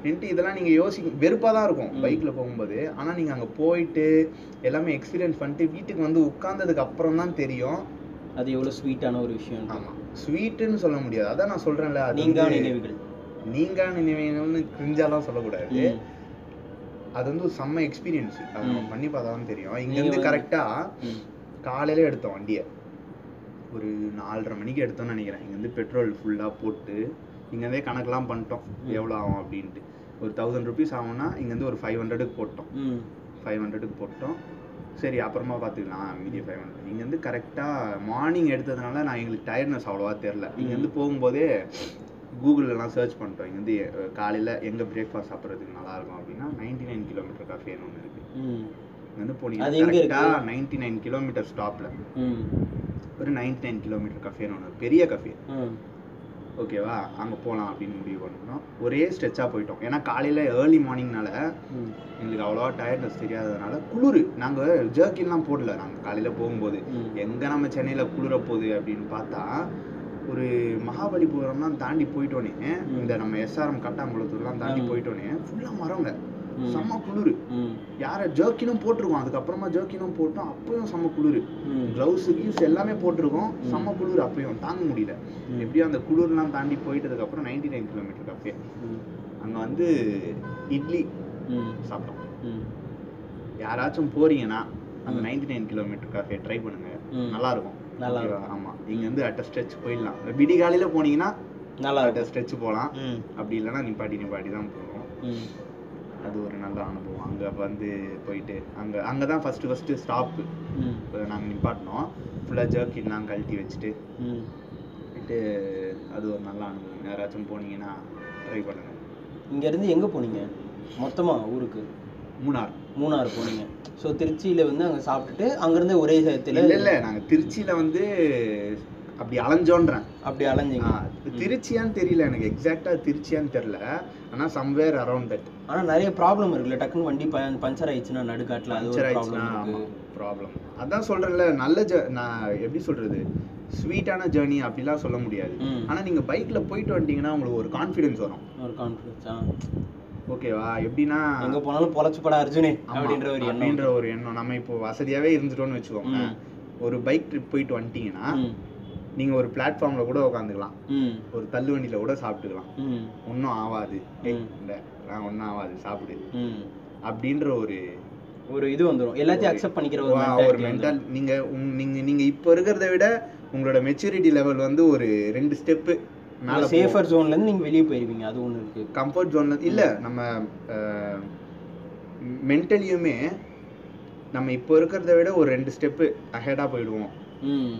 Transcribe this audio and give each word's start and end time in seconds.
நின்ட்டு 0.05 0.23
இதெல்லாம் 0.23 0.55
நீங்க 0.55 0.71
யோசிக்க 0.71 1.27
வெறுப்பா 1.27 1.53
தான் 1.53 1.65
இருக்கும் 1.65 1.99
ம். 1.99 2.05
பைக்ல 2.05 2.33
போகும்போது. 2.33 2.91
ஆனா 2.97 3.13
நீங்க 3.13 3.33
அங்க 3.33 3.45
போயிட்டு 3.45 4.33
எல்லாமே 4.63 4.97
எக்ஸ்பீரியன்ஸ் 4.97 5.39
பண்ணிட்டு 5.39 5.69
வீட்டுக்கு 5.69 6.03
வந்து 6.03 6.21
உட்கார்ந்ததுக்கு 6.21 6.77
அப்புறம் 6.77 7.17
தான் 7.17 7.35
தெரியும். 7.35 7.97
அது 8.37 8.51
எவ்வளவு 8.51 8.75
ஸ்வீட்டான 8.77 9.23
ஒரு 9.23 9.33
விஷயம் 9.33 9.71
ஆமா. 9.71 9.91
ஸ்வீட்டுன்னு 10.27 10.75
சொல்ல 10.75 10.97
முடியாது. 10.97 11.29
அதான் 11.35 11.47
நான் 11.47 11.63
சொல்றேன்ல 11.65 11.95
அது 11.95 12.15
நீங்க 12.15 12.49
நினைவுகள்? 12.49 12.95
நீங்க 13.53 13.85
நினைவுகள்னு 13.85 14.67
கிரிஞ்சாலாம் 14.81 15.21
சொல்லக்கூடாது. 15.21 15.99
அது 17.13 17.29
வந்து 17.29 17.45
ஒரு 17.45 17.53
செம்ம 17.59 17.91
எக்ஸ்பீரியன்ஸ் 17.91 18.55
அது 18.55 18.67
நம்ம. 18.67 18.89
பண்ணி 18.89 19.07
பார்த்தா 19.07 19.13
தான் 19.13 19.47
தெரியும். 19.47 19.77
இங்க 19.77 20.01
நீங்க 20.01 20.17
இருந்து 20.17 20.19
வந்து- 20.19 20.33
கரெக்டா 20.33 20.91
ம். 21.03 21.21
காலையில 21.63 22.07
எடுத்தோம் 22.07 22.33
வண்டியை. 22.33 22.65
ஒரு 23.75 24.11
நாலரை 24.19 24.59
மணிக்கு 24.59 24.87
எடுத்தோம்னு 24.87 25.05
நினைக்கிறேன். 25.05 25.41
இங்கேருந்து 25.41 25.75
பெட்ரோல் 25.75 26.15
ஃபுல்லாக 26.15 26.53
போட்டு 26.63 27.15
இங்கேருந்தே 27.55 27.83
கணக்கெல்லாம் 27.83 28.27
பண்ணிட்டோம். 28.29 28.61
எவ்வளோ 28.87 29.15
ஆகும் 29.15 29.35
அப்படின்ட்டு. 29.35 29.81
ஒரு 30.23 30.33
தௌசண்ட் 30.41 30.69
ருபீஸ் 30.71 30.95
ஆகும்னா 30.99 31.27
இங்கேருந்து 31.41 31.69
ஒரு 31.71 31.79
ஃபைவ் 31.83 31.99
ஹண்ட்ரடுக்கு 32.01 32.35
போட்டோம். 32.41 32.71
ஃபைவ் 33.43 33.61
ஹண்ட்ரடுக்கு 33.63 33.97
போட்டோம். 34.03 34.37
சரி 35.03 35.19
அப்புறமா 35.27 35.57
பார்த்துக்கலாம். 35.63 36.11
மீதி 36.23 36.39
ஃபைவ் 36.47 36.61
ஹண்ட்ரட் 36.63 36.89
இங்கேருந்து 36.93 37.19
கரெக்டாக 37.27 37.99
மார்னிங் 38.11 38.51
எடுத்ததுனால 38.55 39.03
நான் 39.09 39.21
எங்களுக்கு 39.23 39.49
டயர்ட்னஸ் 39.51 39.89
அவ்வளோவா 39.91 40.13
தெரில 40.25 40.47
இங்கேருந்து 40.61 40.91
போகும்போதே 40.99 41.47
கூகுளெலாம் 42.43 42.95
சர்ச் 42.97 43.19
பண்ணிட்டோம். 43.21 43.49
இங்கேருந்து 43.51 43.77
காலையில் 44.19 44.53
எங்கே 44.69 44.85
பிரேக்ஃபாஸ்ட் 44.93 45.31
சாப்பிட்றதுக்கு 45.33 45.79
நல்லா 45.79 45.95
இருக்கும் 45.99 46.19
அப்படின்னா 46.21 46.49
நைன்டி 46.61 46.85
நைன் 46.91 47.05
கிலோமீட்டர் 47.11 47.51
கஃபேன்னு 47.53 47.87
ஒன்று 47.89 48.03
இருக்குது 48.05 48.27
இங்கேருந்து 49.11 49.37
போனீங்கன்னா 49.43 50.25
நைன்டி 50.51 50.79
நைன் 50.85 50.99
கிலோமீட்டர் 51.07 51.49
ஸ்டாப்பில் 51.53 51.89
ஒரு 53.21 53.31
நைன்டி 53.39 53.63
நைன் 53.67 53.81
கிலோமீட்டர் 53.87 54.25
கஃபேன்னு 54.27 54.57
ஒன்று 54.59 54.77
பெரிய 54.83 55.05
கஃபே 55.13 55.33
ஓகேவா? 56.59 56.95
அங்கே 57.17 57.37
போகலாம் 57.45 57.71
அப்படின்னு 57.73 57.97
முடிவு 57.97 58.19
பண்ணோம் 58.25 58.63
ஒரே 58.81 59.11
ஸ்ட்ரெச்சாக 59.11 59.49
போயிட்டோம். 59.53 59.81
ஏன்னா 59.81 60.03
காலையில் 60.03 60.55
ஏர்லி 60.55 60.79
மார்னிங்னால 60.79 61.29
எங்களுக்கு 62.21 62.45
அவ்வளோவா 62.45 62.71
டயர்ட்னஸ் 62.79 63.21
தெரியாததுனால 63.23 63.75
குளிர். 63.93 64.21
நாங்கள் 64.37 64.89
ஜர்க்கின்லாம் 64.89 65.47
போடல. 65.49 65.77
நாங்கள் 65.77 66.03
காலையில் 66.03 66.33
போகும்போது. 66.33 66.79
எங்கே 67.15 67.47
நம்ம 67.47 67.69
சென்னையில் 67.69 68.11
குளிர 68.17 68.39
போகுது 68.39 68.81
அப்படின்னு 68.81 69.07
பார்த்தா 69.11 69.43
ஒரு 70.29 70.47
மகாபலிபுரம்லாம் 70.87 71.77
தாண்டி 71.77 72.05
போயிட்டோனே. 72.05 72.51
ம். 72.61 72.99
இந்த 72.99 73.17
நம்ம 73.17 73.37
எஸ்ஆர்எம் 73.37 73.85
கட்டாங்குளத்தூர்லாம் 73.85 74.59
தாண்டி 74.59 74.81
ஆ. 74.81 74.89
போயிட்டோனே. 74.89 75.29
ஃபுல்லாக 75.47 75.77
மரங்க. 75.79 76.11
செம்ம 76.67 77.01
குளிர். 77.07 77.33
யாரை 77.99 78.29
ஜர்க்கினும் 78.31 78.81
போட்டிருக்கோம். 78.85 79.21
அதுக்கப்புறமா 79.23 79.67
ஜர்க்கினும் 79.69 80.17
போட்டோம். 80.19 80.51
அப்பயும் 80.53 80.89
செம்ம 80.93 81.15
குளிர். 81.15 81.41
க்ளவுஸ் 81.95 82.27
கியூஸ் 82.39 82.61
எல்லாமே 82.61 82.93
போட்டிருக்கோம். 82.93 83.51
செம்ம 83.71 83.97
குளிர். 83.97 84.19
அப்பயும் 84.19 84.59
தாங்க 84.59 84.83
முடியல. 84.85 85.15
ம். 85.51 85.61
எப்படியும் 85.61 85.87
அந்த 85.87 86.01
குளிர்லாம் 86.09 86.51
தாண்டி 86.51 86.79
போயிட்டதுக்கு 86.87 87.19
அப்புறம் 87.19 87.47
நைன்டி 87.47 87.71
நைன் 87.75 87.89
கிலோமீட்டர் 87.89 88.29
ம். 88.89 89.01
அங்க 89.43 89.59
வந்து 89.59 89.87
இட்லி 90.69 91.01
சாப்பிட்டோம். 91.91 92.23
யாராச்சும் 93.59 94.11
போறீங்கன்னா 94.17 94.61
அந்த. 95.07 95.21
Ninety 95.27 95.47
nine 95.49 95.67
kilometre 95.67 96.13
cafe 96.13 96.39
try 96.47 96.63
பண்ணுங்க. 96.63 96.91
நல்லா 97.31 97.51
இருக்கும் 97.51 97.77
நல்லா 97.99 98.21
ஓகேவா? 98.21 98.41
ஆமா. 98.55 98.73
இங்க 98.89 99.03
இருந்து 99.03 99.25
அட்ட 99.25 99.43
ஸ்ட்ரெச் 99.43 99.79
போயிடலாம். 99.85 100.19
விடி 100.37 100.59
காலையில 100.59 100.87
போனீங்கன்னா 100.87 101.31
நல்லா 101.81 102.03
அட்ட 102.03 102.21
இருக்கும் 102.21 102.29
ஸ்ட்ரெச் 102.29 102.61
போகலாம் 102.61 102.91
அப்படி 103.37 103.61
இல்லைன்னா 103.61 103.81
நிப்பாட்டி 103.89 104.17
நிப்பாட்டி 104.23 104.51
தான் 104.51 104.69
போவோம். 104.77 105.07
ம். 105.23 105.47
அது 106.25 106.37
ஒரு 106.45 106.57
நல்ல 106.57 106.79
அனுபவம். 106.83 107.25
அங்க 107.27 107.51
வந்து 107.59 107.89
போயிட்டு 108.27 108.57
அங்க 108.77 108.97
அங்கதான் 109.03 109.41
ஃபர்ஸ்ட் 109.41 109.67
ஃபர்ஸ்ட் 109.67 109.93
ஸ்டாப் 109.97 110.39
ம். 110.81 110.97
நாங்க 111.27 111.45
நிப்பாட்டினோம். 111.47 112.07
ஃபுல்லா 112.47 112.65
ஜர்க்கின்லாம் 112.67 113.29
கழட்டி 113.29 113.57
வச்சுட்டு 113.57 113.91
போயிட்டு 115.09 115.39
அது 116.15 116.25
ஒரு 116.33 116.43
நல்ல 116.43 116.63
அனுபவம். 116.65 117.05
யாராச்சும் 117.05 117.49
போனீங்கன்னா 117.51 117.93
ட்ரை 118.45 118.61
பண்ணுங்க. 118.63 118.93
இங்க 119.51 119.67
இருந்து 119.67 119.89
எங்க 119.89 120.07
போனீங்க? 120.07 120.41
மொத்தமா 121.01 121.35
ஊருக்கு? 121.47 121.83
மூணார். 122.45 122.73
மூணார் 122.99 123.35
போனீங்க. 123.37 123.65
ஸோ 124.03 124.09
திருச்சியில 124.21 124.65
வந்து 124.67 124.85
அங்க 124.85 125.01
சாப்பிட்டுட்டு 125.07 125.47
அங்கிருந்து 125.57 126.01
ஒரே 126.01 126.17
சயத்துல 126.21 126.61
இல்ல 126.63 126.75
இல்ல. 126.75 126.91
நாங்க 127.01 127.21
திருச்சியில 127.31 127.75
வந்து 127.77 128.03
அப்படி 129.21 129.37
அலைஞ்சோன்றேன். 129.45 130.05
அப்படி 130.29 130.45
அலைஞ்சிங்க. 130.51 130.91
திருச்சியான்னு 131.41 131.97
தெரியல 131.99 132.27
எனக்கு. 132.29 132.49
எக்ஸாக்டா 132.53 132.93
திருச்சியான்னு 133.07 133.55
தெரியல. 133.57 133.79
ஆனா 134.33 134.45
சம்வேர் 134.57 134.97
அரௌண்ட் 135.05 135.31
தட் 135.33 135.49
ஆனா 135.71 135.81
நிறைய 135.93 136.09
ப்ராப்ளம் 136.21 136.53
இருக்குல்ல. 136.55 136.79
டக்குன்னு 136.83 137.09
வண்டி 137.09 137.27
பஞ்சர் 137.65 137.91
ஆயிடுச்சுன்னா 137.93 138.23
நடுக்காட்டுல 138.33 138.77
அது 138.79 138.89
ஒரு 138.89 138.97
பஞ்சர் 138.99 139.17
ப்ராப்ளம் 139.17 139.43
ஆயிடுச்சுன்னா 139.43 139.75
இருக்கு. 139.75 139.85
ப்ராப்ளம் 140.19 140.55
அதான் 140.83 141.07
சொல்றேன்ல 141.11 141.45
நல்ல 141.63 141.79
ஜ 141.91 142.03
நான் 142.19 142.43
எப்படி 142.67 142.83
சொல்றது? 142.89 143.21
ஸ்வீட்டான 143.79 144.29
ஜேர்னி 144.35 144.59
அப்படிலாம் 144.67 145.03
சொல்ல 145.05 145.17
முடியாது. 145.25 145.55
ஆனா 145.91 145.99
நீங்க 146.07 146.23
பைக்ல 146.31 146.61
போயிட்டு 146.71 146.95
வந்துட்டீங்கன்னா 146.95 147.33
உங்களுக்கு 147.37 147.61
ஒரு 147.63 147.71
கான்ஃபிடன்ஸ் 147.79 148.23
வரும். 148.25 148.45
ஒரு 148.67 148.75
கான்ஃபிடன்ஸ் 148.83 149.67
ஓகேவா 150.35 150.71
எப்படின்னா 150.87 151.19
எங்க 151.45 151.59
போனாலும் 151.67 151.93
பொழைச்சு 151.97 152.21
படா 152.25 152.39
அர்ஜுனே 152.45 152.73
அப்படின்ற 152.93 153.29
ஒரு 153.35 153.45
அப்படின்ற 153.51 153.85
ஒரு 153.99 154.07
எண்ணம். 154.15 154.39
நம்ம 154.39 154.57
இப்போ 154.61 154.75
வசதியாவே 154.87 155.31
இருந்துட்டோம்னு 155.37 155.79
வச்சுக்கோங்க. 155.79 156.19
ஒரு 156.87 156.97
பைக் 157.07 157.29
ட்ரிப் 157.31 157.53
போயிட்டு 157.53 157.77
வந்துட்டீங்கன்னா 157.79 158.27
நீங்க 159.19 159.35
ஒரு 159.35 159.49
பிளாட்ஃபார்ம்ல 159.55 160.05
கூட 160.05 160.21
உட்காந்துக்கலாம் 160.29 160.75
ம். 160.89 161.15
ஒரு 161.33 161.45
தள்ளு 161.51 161.77
வண்டியில 161.77 161.97
கூட 161.97 162.13
சாப்பிட்டுக்கலாம். 162.13 162.69
ம். 162.77 163.05
ஒன்றும் 163.31 163.57
ம். 164.25 164.47
இல்ல 164.61 164.73
நான் 165.09 165.21
ஒன்றும் 165.21 165.49
ஆகாது 165.49 165.75
சாப்பிடு. 165.77 166.17
ம். 166.33 166.61
அப்படின்ற 167.05 167.49
ஒரு 167.57 167.79
ஒரு 168.51 168.73
இது 168.73 168.93
வந்துரும். 168.93 169.17
எல்லாத்தையும் 169.23 169.51
அக்செப்ட் 169.53 169.77
பண்ணிக்கிற 169.77 170.03
ஒரு 170.49 170.59
மென்டல். 170.59 171.01
நீங்க 171.11 171.33
நீங்க 171.77 172.01
நீங்க 172.01 172.23
இப்போ 172.23 172.55
இருக்கிறத 172.55 172.91
விட 172.91 173.07
உங்களோட 173.55 173.79
மெச்சூரிட்டி 173.83 174.31
லெவல் 174.33 174.57
வந்து 174.57 174.89
ஒரு 174.89 175.09
ரெண்டு 175.33 175.57
ஸ்டெப்பு 175.57 175.95
மேல 176.43 176.67
சேஃபர் 176.67 177.11
ஜோன்ல 177.11 177.35
இருந்து 177.35 177.51
நீங்க 177.51 177.63
வெளியே 177.63 177.83
போயிருவீங்க. 177.83 178.25
அது 178.25 178.39
ஒண்ணு 178.41 178.59
இருக்கு. 178.63 178.83
கம்ஃபர்ட் 178.95 179.33
ஜோன்ல 179.35 179.63
இல்ல 179.63 179.85
நம்ம 180.01 180.21
மென்டலியுமே 182.47 183.17
நம்ம 184.33 184.53
இப்போ 184.53 184.79
இருக்கிறத 184.79 185.15
விட 185.17 185.35
ஒரு 185.35 185.49
ரெண்டு 185.51 185.71
ஸ்டெப்பு 185.71 186.07
அஹெடா 186.33 186.65
போயிடுவோம். 186.73 187.11
ம். 187.43 187.79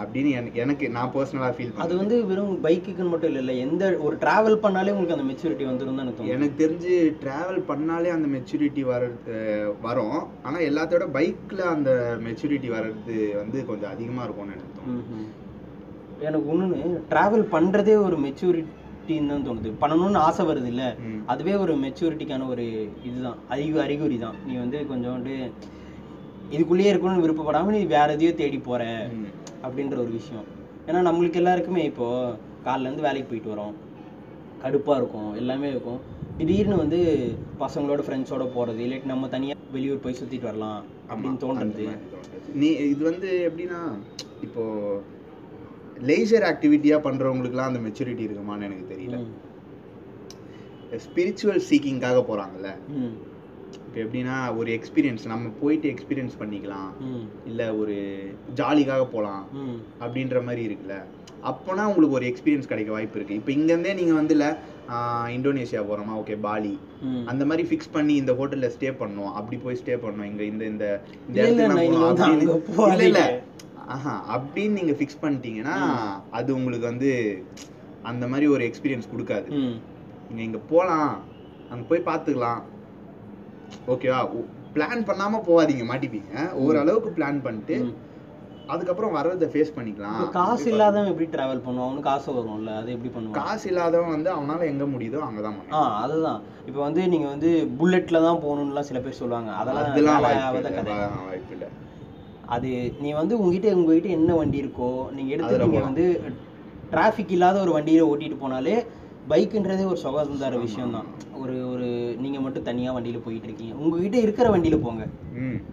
அப்படின்னு 0.00 0.30
எனக்கு 0.38 0.58
எனக்கு 0.64 0.86
நான் 0.96 1.12
பர்சனலா 1.14 1.48
ஃபீல் 1.56 1.72
அது 1.84 1.94
வந்து 2.00 2.16
வெறும் 2.30 2.54
பைக்குக்குன்னு 2.64 3.12
மட்டும் 3.12 3.38
இல்ல 3.42 3.54
எந்த 3.66 3.84
ஒரு 4.06 4.16
டிராவல் 4.22 4.56
பண்ணாலே 4.64 4.94
உங்களுக்கு 4.94 5.16
அந்த 5.16 5.26
மெச்சூரிட்டி 5.30 5.66
வந்துரும் 5.70 5.98
தான் 5.98 6.08
எனக்கு 6.08 6.34
எனக்கு 6.36 6.60
தெரிஞ்சு 6.62 6.94
டிராவல் 7.22 7.60
பண்ணாலே 7.70 8.10
அந்த 8.16 8.28
மெச்சூரிட்டி 8.34 8.84
வர்றது 8.92 9.36
வரும். 9.86 10.18
ஆனா 10.46 10.58
எல்லாத்தோட 10.68 11.06
பைக்ல 11.16 11.60
அந்த 11.74 11.90
மெச்சூரிட்டி 12.26 12.70
வர்றது 12.76 13.18
வந்து 13.40 13.60
கொஞ்சம் 13.70 13.92
அதிகமா 13.94 14.24
இருக்கும்னு 14.24 14.56
எனக்கு 14.56 14.76
தோணும். 14.78 15.28
எனக்கு 16.26 16.50
ஒண்ணுன்னு 16.52 17.00
டிராவல் 17.12 17.46
பண்றதே 17.54 17.96
ஒரு 18.08 18.18
மெச்சூரிட்டி 18.26 18.74
அப்படின்னு 18.98 19.32
தான் 19.32 19.44
தோணுது. 19.46 19.70
பண்ணணும்னு 19.82 20.20
ஆசை 20.28 20.44
வருது 20.46 20.68
இல்ல. 20.72 20.84
அதுவே 21.32 21.52
ஒரு 21.64 21.72
மெச்சூரிட்டிக்கான 21.82 22.46
ஒரு 22.54 22.64
இதுதான் 23.08 23.38
அறிகு 23.54 23.76
அறிகுறி 23.82 24.16
தான் 24.24 24.38
நீ 24.46 24.54
வந்து 24.62 24.78
கொஞ்சோண்டு 24.90 25.34
இதுக்குள்ளேயே 26.50 26.90
இருக்கணும்னு 26.92 27.24
விருப்பப்படாம 27.24 27.72
நீ 27.74 27.80
வேற 27.88 28.08
எதையோ 28.12 28.32
தேடி 28.34 28.58
போற. 28.60 28.82
அப்படின்ற 29.62 29.96
ஒரு 29.96 30.12
விஷயம் 30.12 30.46
ஏன்னா 30.88 31.00
நம்மளுக்கு 31.06 31.34
எல்லாருக்குமே 31.34 31.84
இப்போ 31.84 32.06
காலைல 32.64 32.86
இருந்து 32.86 33.02
வேலைக்கு 33.02 33.30
போயிட்டு 33.30 33.52
வரோம் 33.54 33.74
கடுப்பா 34.62 34.94
இருக்கும் 34.96 35.30
எல்லாமே 35.34 35.68
இருக்கும் 35.70 36.00
திடீர்னு 36.38 36.76
வந்து 36.76 36.98
பசங்களோட 37.60 38.00
ஃப்ரெண்ட்ஸோட 38.06 38.44
போறது 38.54 38.80
இல்லாட்டி 38.84 39.06
நம்ம 39.06 39.28
தனியா 39.28 39.54
வெளியூர் 39.72 40.04
போய் 40.04 40.18
சுத்திட்டு 40.18 40.48
வரலாம் 40.48 40.80
அப்படின்னு 41.10 41.38
தோன்றது. 41.40 41.86
நீ 42.54 42.68
இது 42.92 43.02
வந்து 43.04 43.28
எப்படின்னா 43.48 43.80
இப்போ 44.40 44.62
லேசர் 46.02 46.46
ஆக்டிவிட்டியா 46.48 46.96
பண்றவங்களுக்குலாம் 47.04 47.70
அந்த 47.70 47.80
மெச்சூரிட்டி 47.80 48.26
இருக்குமான்னு 48.26 48.68
எனக்கு 48.68 48.90
தெரியல. 48.92 49.18
ஸ்பிரிச்சுவல் 51.04 51.64
சீக்கிங்காக 51.68 52.18
போறாங்கல்ல 52.28 52.68
ம். 52.96 53.14
இப்போ 53.76 54.00
எப்படின்னா 54.00 54.56
ஒரு 54.56 54.80
எக்ஸ்பீரியன்ஸ் 54.80 55.26
நம்ம 55.26 55.48
போயிட்டு 55.60 55.88
எக்ஸ்பீரியன்ஸ் 55.88 56.40
பண்ணிக்கலாம். 56.40 56.90
இல்ல 57.46 57.74
ஒரு 57.74 57.96
ஜாலிக்காக 58.54 59.04
போகலாம். 59.04 59.44
அப்படின்ற 60.00 60.44
மாதிரி 60.44 60.68
இருக்குல்ல. 60.68 60.96
அப்போனா 61.42 61.84
உங்களுக்கு 61.84 62.14
ஒரு 62.14 62.26
எக்ஸ்பீரியன்ஸ் 62.26 62.68
கிடைக்க 62.68 62.92
வாய்ப்பு 62.92 63.18
இருக்கு. 63.18 63.34
இப்போ 63.34 63.52
இங்கேருந்தே 63.52 63.94
நீங்க 63.94 64.12
வந்து 64.12 64.34
இல்ல 64.34 64.58
இந்தோனேஷியா 65.28 65.82
போறோமா? 65.90 66.14
Okay 66.22 66.40
Bali. 66.40 66.78
அந்த 67.26 67.44
மாதிரி 67.44 67.68
ஃபிக்ஸ் 67.68 67.92
பண்ணி 67.92 68.14
இந்த 68.14 68.32
ஹோட்டல்ல 68.32 68.70
ஸ்டே 68.76 68.90
பண்ணோம் 69.00 69.32
அப்படி 69.32 69.56
போய் 69.56 69.78
ஸ்டே 69.84 69.94
பண்ணோம் 69.94 70.24
இங்க 70.24 70.42
இந்த 70.44 70.64
இந்த 70.64 70.84
இல்ல, 71.28 71.62
போகாதீங்க. 72.76 73.20
ஆஹா 73.86 74.36
அப்படின்னு 74.36 74.68
நீங்க 74.68 74.92
ஃபிக்ஸ் 74.92 75.22
பண்ணிட்டீங்கன்னா 75.22 75.76
அது 76.30 76.54
உங்களுக்கு 76.54 76.86
வந்து 76.86 77.42
அந்த 78.02 78.28
மாதிரி 78.28 78.46
ஒரு 78.46 78.64
எக்ஸ்பீரியன்ஸ் 78.64 79.12
கொடுக்காது. 79.14 79.48
ம். 79.48 79.76
நீங்க 80.28 80.42
இங்க 80.42 80.58
போலாம். 80.58 81.22
அங்க 81.70 81.84
போய் 81.88 82.00
பார்த்துக்கலாம். 82.00 82.62
ஓகேவா 83.88 84.20
பிளான் 84.74 85.06
பண்ணாம 85.08 85.40
போகாதீங்க 85.46 85.84
மாட்டிப்பீங்க. 85.88 86.32
ஓரளவுக்கு 86.62 87.10
பிளான் 87.16 87.38
பண்ணிட்டு. 87.42 87.76
அதுக்கப்புறம் 88.68 89.12
வர்றதை 89.12 89.46
ஃபேஸ் 89.52 89.74
பண்ணிக்கலாம். 89.76 90.20
காசு 90.36 90.64
இல்லாதவன் 90.70 91.10
எப்படி 91.10 91.26
டிராவல் 91.32 91.62
பண்ணுவான்? 91.66 91.88
அவனுக்கு 91.88 92.08
காசு 92.08 92.28
வரும்ல 92.30 92.72
அது 92.80 92.88
எப்படி 92.92 93.10
பண்ணுவான்? 93.10 93.36
காசு 93.40 93.64
இல்லாதவன் 93.70 94.14
வந்து 94.14 94.30
அவனால 94.32 94.66
எங்க 94.66 94.84
முடியுதோ 94.86 95.18
அங்கதான் 95.26 95.58
ஆ. 95.72 95.82
அதுதான். 96.00 96.40
இப்போ 96.66 96.80
வந்து 96.80 97.02
நீங்க 97.06 97.28
வந்து 97.28 97.50
புல்லட்ல 97.78 98.22
தான் 98.24 98.40
போகணும்னுலாம் 98.42 98.88
சில 98.88 99.00
பேர் 99.00 99.20
சொல்லுவாங்க. 99.20 99.50
அதெல்லாம் 99.60 99.86
அதெல்லாம் 99.86 100.24
வாய்ப்பு 100.26 101.54
இல்ல, 101.54 101.68
அது 102.48 102.68
நீ 103.00 103.08
வந்து 103.12 103.34
உங்ககிட்ட 103.38 103.68
உங்ககிட்ட 103.76 104.10
என்ன 104.16 104.34
வண்டி 104.34 104.58
இருக்கோ 104.64 104.90
நீங்க 105.12 105.30
எடுத்து 105.30 105.50
அதுல 105.50 105.64
நீங்க 105.64 105.78
போலாம். 105.78 105.88
வந்து 105.90 106.06
டிராஃபிக் 106.92 107.34
இல்லாத 107.36 107.56
ஒரு 107.60 107.72
வண்டியில 107.76 108.08
ஓட்டிட்டு 108.10 108.42
போனாலே 108.42 108.74
பைக்குன்றதே 109.30 109.84
ஒரு 109.92 109.96
சுகாதார 109.96 110.56
விஷயம் 110.64 110.92
தான் 110.96 111.06
ஒரு 111.42 111.54
ஒரு 111.70 111.86
நீங்க 112.22 112.38
மட்டும் 112.40 112.66
தனியா 112.68 112.90
வண்டியில 112.96 113.18
போயிட்டு 113.24 113.48
இருக்கீங்க. 113.48 113.74
உங்ககிட்ட 113.82 114.16
இருக்கிற 114.16 114.46
வண்டியில 114.54 114.76
போங்க. 114.82 115.04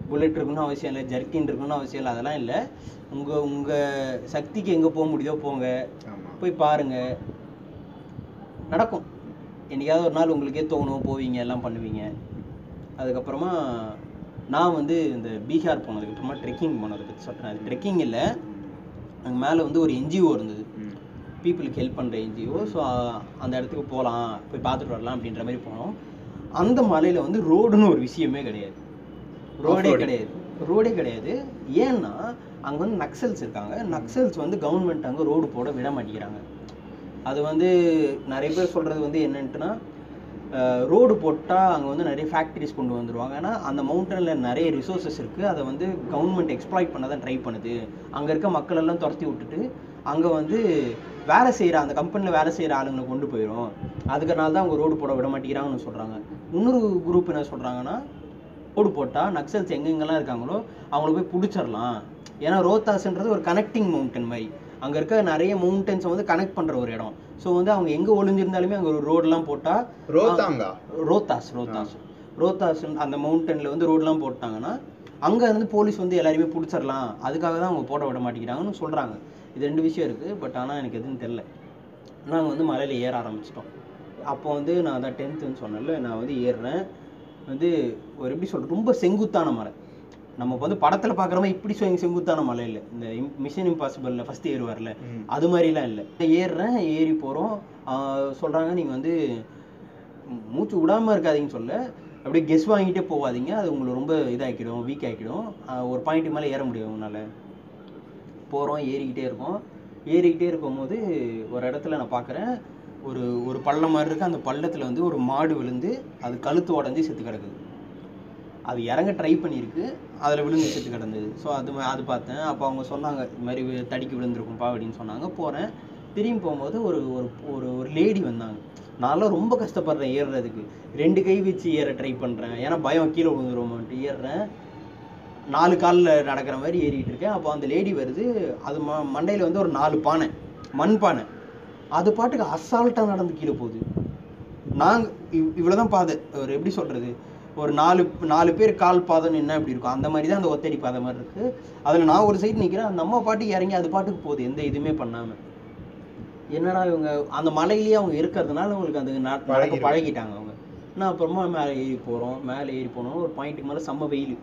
புல்லட் 0.09 0.37
இருக்கணும்னு 0.37 0.65
அவசியம் 0.65 0.91
இல்லை 0.93 1.03
ஜர்க்கின் 1.11 1.47
இருக்கணும்னு 1.47 1.77
அவசியம் 1.77 2.01
இல்லை 2.01 2.13
அதெல்லாம் 2.13 2.39
இல்லை. 2.41 2.57
உங்க 3.11 3.41
உங்க 3.41 3.71
சக்திக்கு 4.23 4.71
எங்க 4.73 4.89
போக 4.89 5.05
முடியுதோ 5.11 5.35
போங்க. 5.45 5.65
போய் 6.39 6.59
பாருங்க. 6.63 6.95
நடக்கும். 8.69 9.05
என்னைக்காவது 9.69 10.07
ஒரு 10.07 10.17
நாள் 10.19 10.33
உங்களுக்கே 10.35 10.63
தோணும் 10.73 11.05
போவீங்க 11.09 11.39
எல்லாம் 11.45 11.65
பண்ணுவீங்க. 11.65 12.01
அதுக்கப்புறமா 12.97 13.51
நான் 14.49 14.75
வந்து 14.79 14.95
இந்த 15.15 15.29
பீகார் 15.49 15.85
போனதுக்கு 15.85 16.13
அப்புறமா 16.13 16.35
ட்ரெக்கிங் 16.43 16.79
போனதை 16.81 17.03
பற்றி 17.05 17.23
சொல்கிறேன் 17.27 17.51
அது 17.51 17.67
ட்ரெக்கிங் 17.67 18.01
இல்லை. 18.07 18.23
அங்கே 19.25 19.37
மேலே 19.45 19.61
வந்து 19.61 19.79
ஒரு 19.79 19.93
என்ஜிஓ 19.93 20.31
இருந்தது. 20.37 20.62
பீப்புளுக்கு 21.45 21.81
ஹெல்ப் 21.81 21.99
பண்ணுற 21.99 22.15
என்ஜிஓ 22.25 22.59
ஸோ 22.73 22.79
அந்த 23.43 23.53
இடத்துக்கு 23.59 23.85
போகலாம் 23.93 24.27
போய் 24.49 24.65
பார்த்துட்டு 24.67 24.95
வரலாம் 24.95 25.15
அப்படின்ற 25.17 25.43
மாதிரி 25.47 25.61
போனோம். 25.67 25.93
அந்த 26.61 26.79
மலையில் 26.93 27.25
வந்து 27.25 27.39
ரோடுன்னு 27.51 27.91
ஒரு 27.93 28.01
விஷயமே 28.07 28.41
கிடையாது. 28.49 28.79
ரோடே. 29.65 29.93
கிடையாது. 30.03 30.31
ரோடே 30.69 30.91
கிடையாது. 30.99 31.31
ஏன்னா 31.85 32.13
அங்கே 32.67 32.79
வந்து 32.83 32.97
நக்சல்ஸ் 33.05 33.41
இருக்காங்க. 33.43 33.75
நக்சல்ஸ் 33.95 34.37
வந்து 34.43 34.57
கவர்மெண்ட் 34.65 35.07
அங்கே 35.09 35.23
ரோடு 35.29 35.47
போட 35.55 35.69
விட 35.77 35.89
மாட்டேங்கிறாங்க. 35.95 36.39
அது 37.29 37.39
வந்து 37.49 37.67
நிறைய 38.33 38.49
பேர் 38.57 38.73
சொல்கிறது 38.75 39.01
வந்து 39.07 39.19
என்னன்ட்டுனா 39.27 39.71
ரோடு 40.91 41.13
போட்டால் 41.21 41.71
அங்கே 41.75 41.87
வந்து 41.91 42.05
நிறைய 42.09 42.25
ஃபேக்ட்ரிஸ் 42.31 42.75
கொண்டு 42.79 42.93
வந்துருவாங்க. 42.97 43.33
ஏன்னா 43.39 43.53
அந்த 43.69 43.81
மவுண்டனில் 43.89 44.43
நிறைய 44.47 44.67
ரிசோர்ஸஸ் 44.79 45.19
இருக்குது 45.21 45.49
அதை 45.51 45.61
வந்து 45.69 45.85
கவர்மெண்ட் 46.11 46.53
எக்ஸ்ப்ளாய்ட் 46.55 46.93
பண்ண 46.93 47.07
தான் 47.13 47.23
ட்ரை 47.23 47.35
பண்ணுது. 47.45 47.73
அங்கே 48.17 48.31
இருக்க 48.33 48.49
மக்கள் 48.57 48.81
எல்லாம் 48.81 49.01
துரத்தி 49.03 49.25
விட்டுட்டு 49.29 49.59
அங்கே 50.11 50.29
வந்து 50.39 50.57
வேலை 51.31 51.51
செய்கிற 51.57 51.75
அந்த 51.81 51.93
கம்பெனியில் 51.99 52.35
வேலை 52.37 52.51
செய்கிற 52.55 52.73
ஆளுங்களை 52.79 53.03
கொண்டு 53.11 53.27
போயிடும் 53.33 53.69
அதுக்கனால 54.13 54.51
தான் 54.53 54.63
அவங்க 54.63 54.77
ரோடு 54.81 54.95
போட 55.01 55.11
விட 55.17 55.27
மாட்டேங்கிறாங்கன்னு 55.33 55.85
சொல்கிறாங்க 55.85 56.15
இன்னொரு 56.57 56.79
குரூப் 57.05 57.31
என்ன 57.33 57.43
சொல்கிறாங்கன்னா 57.51 57.95
ரோடு 58.75 58.89
போட்டால் 58.97 59.33
நக்சல்ஸ் 59.37 59.73
எங்கெங்கெல்லாம் 59.77 60.19
இருக்காங்களோ 60.19 60.57
அவங்கள 60.93 61.11
போய் 61.17 61.31
பிடிச்சிடலாம் 61.33 61.97
ஏன்னா 62.45 62.57
ரோத்தாஸ்ன்றது 62.67 63.33
ஒரு 63.35 63.43
கனெக்டிங் 63.49 63.89
மவுண்டன் 63.93 64.29
மாதிரி. 64.31 64.47
அங்கே 64.83 64.97
இருக்க 64.99 65.21
நிறைய 65.33 65.51
மவுண்டன்ஸை 65.63 66.09
வந்து 66.13 66.25
கனெக்ட் 66.31 66.57
பண்ணுற 66.57 66.73
ஒரு 66.83 66.91
இடம். 66.95 67.13
ஸோ 67.41 67.47
வந்து 67.57 67.71
அவங்க 67.75 67.89
எங்கே 67.97 68.11
ஒளிஞ்சிருந்தாலுமே 68.19 68.77
அங்கே 68.77 68.91
ஒரு 68.93 69.01
ரோடெலாம் 69.09 69.45
போட்டால் 69.49 69.83
ரோத்தாங்கா? 70.15 70.69
ரோத்தாஸ் 71.09 71.49
ரோத்தாஸ். 71.57 71.93
ரோத்தாஸ் 72.41 72.83
அந்த 73.05 73.15
மவுண்டன்ல 73.25 73.71
வந்து 73.73 73.89
ரோட்லாம் 73.91 74.23
போட்டாங்கன்னா 74.25 74.73
அங்க 75.27 75.41
இருந்து 75.49 75.67
போலீஸ் 75.75 76.01
வந்து 76.03 76.19
எல்லாரையுமே 76.21 76.49
பிடிச்சிடலாம் 76.55 77.07
அதுக்காக 77.27 77.55
தான் 77.59 77.71
அவங்க 77.71 77.85
போட 77.91 78.03
விட 78.09 78.19
மாட்டேங்கிறாங்கன்னு 78.25 78.79
சொல்றாங்க. 78.81 79.15
இது 79.55 79.65
ரெண்டு 79.65 79.81
விஷயம் 79.81 80.09
இருக்கு 80.09 80.35
பட் 80.35 80.55
ஆனா 80.55 80.75
எனக்கு 80.75 80.97
எதுவும் 80.97 81.19
தெரில 81.19 81.43
நாங்க 82.29 82.55
வந்து 82.55 82.73
மலையில 82.73 82.89
ஏற 82.89 83.21
ஆரம்பிச்சிட்டோம். 83.21 84.23
அப்போ 84.23 84.53
வந்து 84.53 84.81
நான் 84.81 85.03
அதான் 85.03 85.07
டென்த்துன்னு 85.07 85.55
சொன்னேன்ல 85.63 85.97
நான் 85.97 86.17
வந்து 86.17 86.33
ஏறுறேன். 86.33 86.85
வந்து 87.47 87.97
ஒரு 88.17 88.31
எப்படி 88.31 88.49
சொல்றது 88.49 88.73
ரொம்ப 88.73 88.93
செங்குத்தான 88.93 89.51
மலை. 89.51 89.71
நம்ம 90.37 90.55
வந்து 90.55 90.75
படத்துல 90.75 91.11
பார்க்குற 91.11 91.15
மாதிரி 91.15 91.49
இப்படி 91.49 91.75
செங்கு- 91.79 91.95
செங்குத்தான 91.95 92.41
மலை 92.41 92.65
இல்லை 92.65 92.81
இந்த 92.93 93.29
மிஷன் 93.37 93.67
இம்பாசிபிள்ல 93.67 94.25
ஃபர்ஸ்ட் 94.25 94.47
ஏறுவார்ல. 94.47 94.95
அது 95.25 95.57
மாதிரிலாம் 95.57 95.83
இல்லை. 95.83 96.05
ஏறுறேன் 96.19 96.75
ஏறி 96.75 97.13
போகிறோம் 97.13 97.59
சொல்கிறாங்க 98.41 98.71
நீங்கள் 98.71 98.93
வந்து 98.93 99.41
மூச்சு 100.51 100.79
விடாமல் 100.79 101.21
இருக்காதீங்கன்னு 101.21 101.47
சொல்ல. 101.47 101.91
அப்படியே 102.23 102.55
கெஸ் 102.55 102.69
வாங்கிட்டே 102.69 103.05
போகாதீங்க 103.09 103.49
அது 103.49 103.77
உங்களுக்கு 103.77 103.93
ரொம்ப 103.93 104.13
இதாக்கிடும் 104.13 104.89
வீக் 104.89 105.09
ஆக்கிடும். 105.09 105.51
ஆஹ் 105.67 105.89
ஒரு 105.89 105.99
பாயிண்ட் 105.99 106.27
மேலே 106.27 106.51
ஏற 106.51 106.63
முடியும் 106.63 106.87
உங்களால் 106.87 107.27
போகிறோம் 108.55 108.81
ஏறிக்கிட்டே 108.93 109.25
இருக்கோம். 109.29 109.57
ஏறிக்கிட்டே 110.13 110.47
இருக்கும்போது 110.51 110.95
ஒரு 111.53 111.63
இடத்துல 111.69 111.97
நான் 111.99 112.15
பார்க்குறேன் 112.15 112.51
ஒரு 113.09 113.21
ஒரு 113.49 113.59
பள்ளம் 113.67 113.93
மாதிரி 113.95 114.09
இருக்குது 114.09 114.29
அந்த 114.29 114.39
பள்ளத்தில் 114.47 114.87
வந்து 114.87 115.01
ஒரு 115.09 115.17
மாடு 115.29 115.53
விழுந்து 115.59 115.89
அது 116.25 116.35
கழுத்து 116.47 116.71
உடஞ்சி 116.79 117.01
செத்து 117.07 117.23
கிடக்குது. 117.29 117.57
அது 118.71 118.79
இறங்க 118.91 119.11
ட்ரை 119.19 119.31
பண்ணியிருக்கு. 119.43 119.85
அதில் 120.25 120.45
விழுந்து 120.45 120.67
செத்து 120.73 120.89
கிடந்தது. 120.93 121.29
ஸோ 121.41 121.47
அது 121.59 121.71
அது 121.93 122.03
பார்த்தேன். 122.11 122.43
அப்போ 122.51 122.63
அவங்க 122.67 122.83
சொன்னாங்க 122.91 123.23
இது 123.31 123.47
மாதிரி 123.47 123.81
தடிக்கு 123.93 124.17
விழுந்திருக்கும்ப்பா 124.19 124.69
அப்படின்னு 124.71 124.99
சொன்னாங்க. 125.01 125.27
போகிறேன் 125.39 125.71
திரும்பி 126.15 126.41
போகும்போது 126.45 126.77
ஒரு 126.87 126.99
ஒரு 127.17 127.27
ஒரு 127.53 127.67
ஒரு 127.79 127.89
லேடி 127.97 128.21
வந்தாங்க. 128.29 128.57
நான்லாம் 129.03 129.35
ரொம்ப 129.37 129.53
கஷ்டப்படுறேன் 129.61 130.13
ஏறுறதுக்கு. 130.19 130.63
ரெண்டு 131.01 131.19
கை 131.27 131.37
வச்சு 131.47 131.67
ஏற 131.81 131.91
ட்ரை 131.99 132.11
பண்ணுறேன் 132.23 132.55
ஏன்னா 132.65 132.77
பயம் 132.87 133.13
கீழே 133.15 133.31
விழுந்துருவோம்ட்டு 133.35 133.97
ஏறுறேன். 134.09 134.43
நாலு 135.55 135.77
காலில் 135.77 136.25
நடக்கிற 136.29 136.57
மாதிரி 136.57 136.77
ஏறிட்டு 136.85 137.11
இருக்கேன். 137.11 137.35
அப்போ 137.37 137.51
அந்த 137.51 137.65
லேடி 137.67 137.93
வருது. 137.93 138.23
அது 138.67 138.79
ம 138.79 138.99
மண்டையில் 139.15 139.45
வந்து 139.45 139.59
ஒரு 139.59 139.71
நாலு 139.79 139.97
பானை 139.97 140.27
மண் 140.81 140.97
பானை. 140.97 141.23
அது 141.89 142.13
பாட்டுக்கு 142.13 142.45
அசால்ட்டாக 142.55 143.05
நடந்து 143.05 143.33
கீழே 143.39 143.51
போகுது. 143.51 143.79
நாங்கள் 144.81 145.11
இவ் 145.31 145.51
இவ்வளோதான் 145.61 145.93
பாதை. 145.95 146.15
ஒரு 146.41 146.53
எப்படி 146.53 146.73
சொல்கிறது 146.79 147.31
ஒரு 147.55 147.71
நாலு 147.71 148.11
நாலு 148.21 148.51
பேர் 148.53 148.75
கால் 148.75 149.07
பாதம் 149.09 149.33
என்ன 149.33 149.55
எப்படி 149.57 149.73
இருக்கும்? 149.73 149.95
அந்த 149.97 150.09
மாதிரி 150.09 150.29
தான் 150.29 150.39
அந்த 150.41 150.51
ஒத்தடி 150.53 150.77
பாதை 150.79 151.01
மாதிரி 151.01 151.19
இருக்குது 151.21 151.51
அதில் 151.83 152.09
நான் 152.11 152.27
ஒரு 152.29 152.37
சைடு 152.37 152.63
நிற்கிறேன் 152.63 152.89
அந்த 152.91 153.01
அம்மா 153.01 153.19
பாட்டுக்கு 153.19 153.55
இறங்கி 153.55 153.75
அது 153.79 153.89
பாட்டுக்கு 153.89 154.19
போகுது. 154.19 154.43
எந்த 154.43 154.61
இதுவுமே 154.61 154.93
பண்ணாமல் 154.95 155.41
என்னடா 156.49 156.85
இவங்க 156.85 157.25
அந்த 157.29 157.51
மலையிலேயே 157.51 157.99
அவங்க 157.99 158.15
இருக்கிறதுனால 158.21 158.73
அவங்களுக்கு 158.75 158.99
அந்த 158.99 159.11
நடக்க. 159.29 159.77
பழகிட்டாங்க 159.87 160.33
அவங்க. 160.37 160.53
நான் 160.97 161.11
அப்புறமா 161.11 161.45
மேலே 161.45 161.75
ஏறி 161.83 161.99
போகிறோம் 162.07 162.45
மேலே 162.45 162.73
ஏறி 162.79 162.89
போனோம். 162.97 163.15
ஒரு 163.15 163.33
பாயிண்ட்டுக்கு 163.37 163.69
மேலே 163.71 163.83
செம்ம 163.85 164.07
வெயில். 164.07 164.35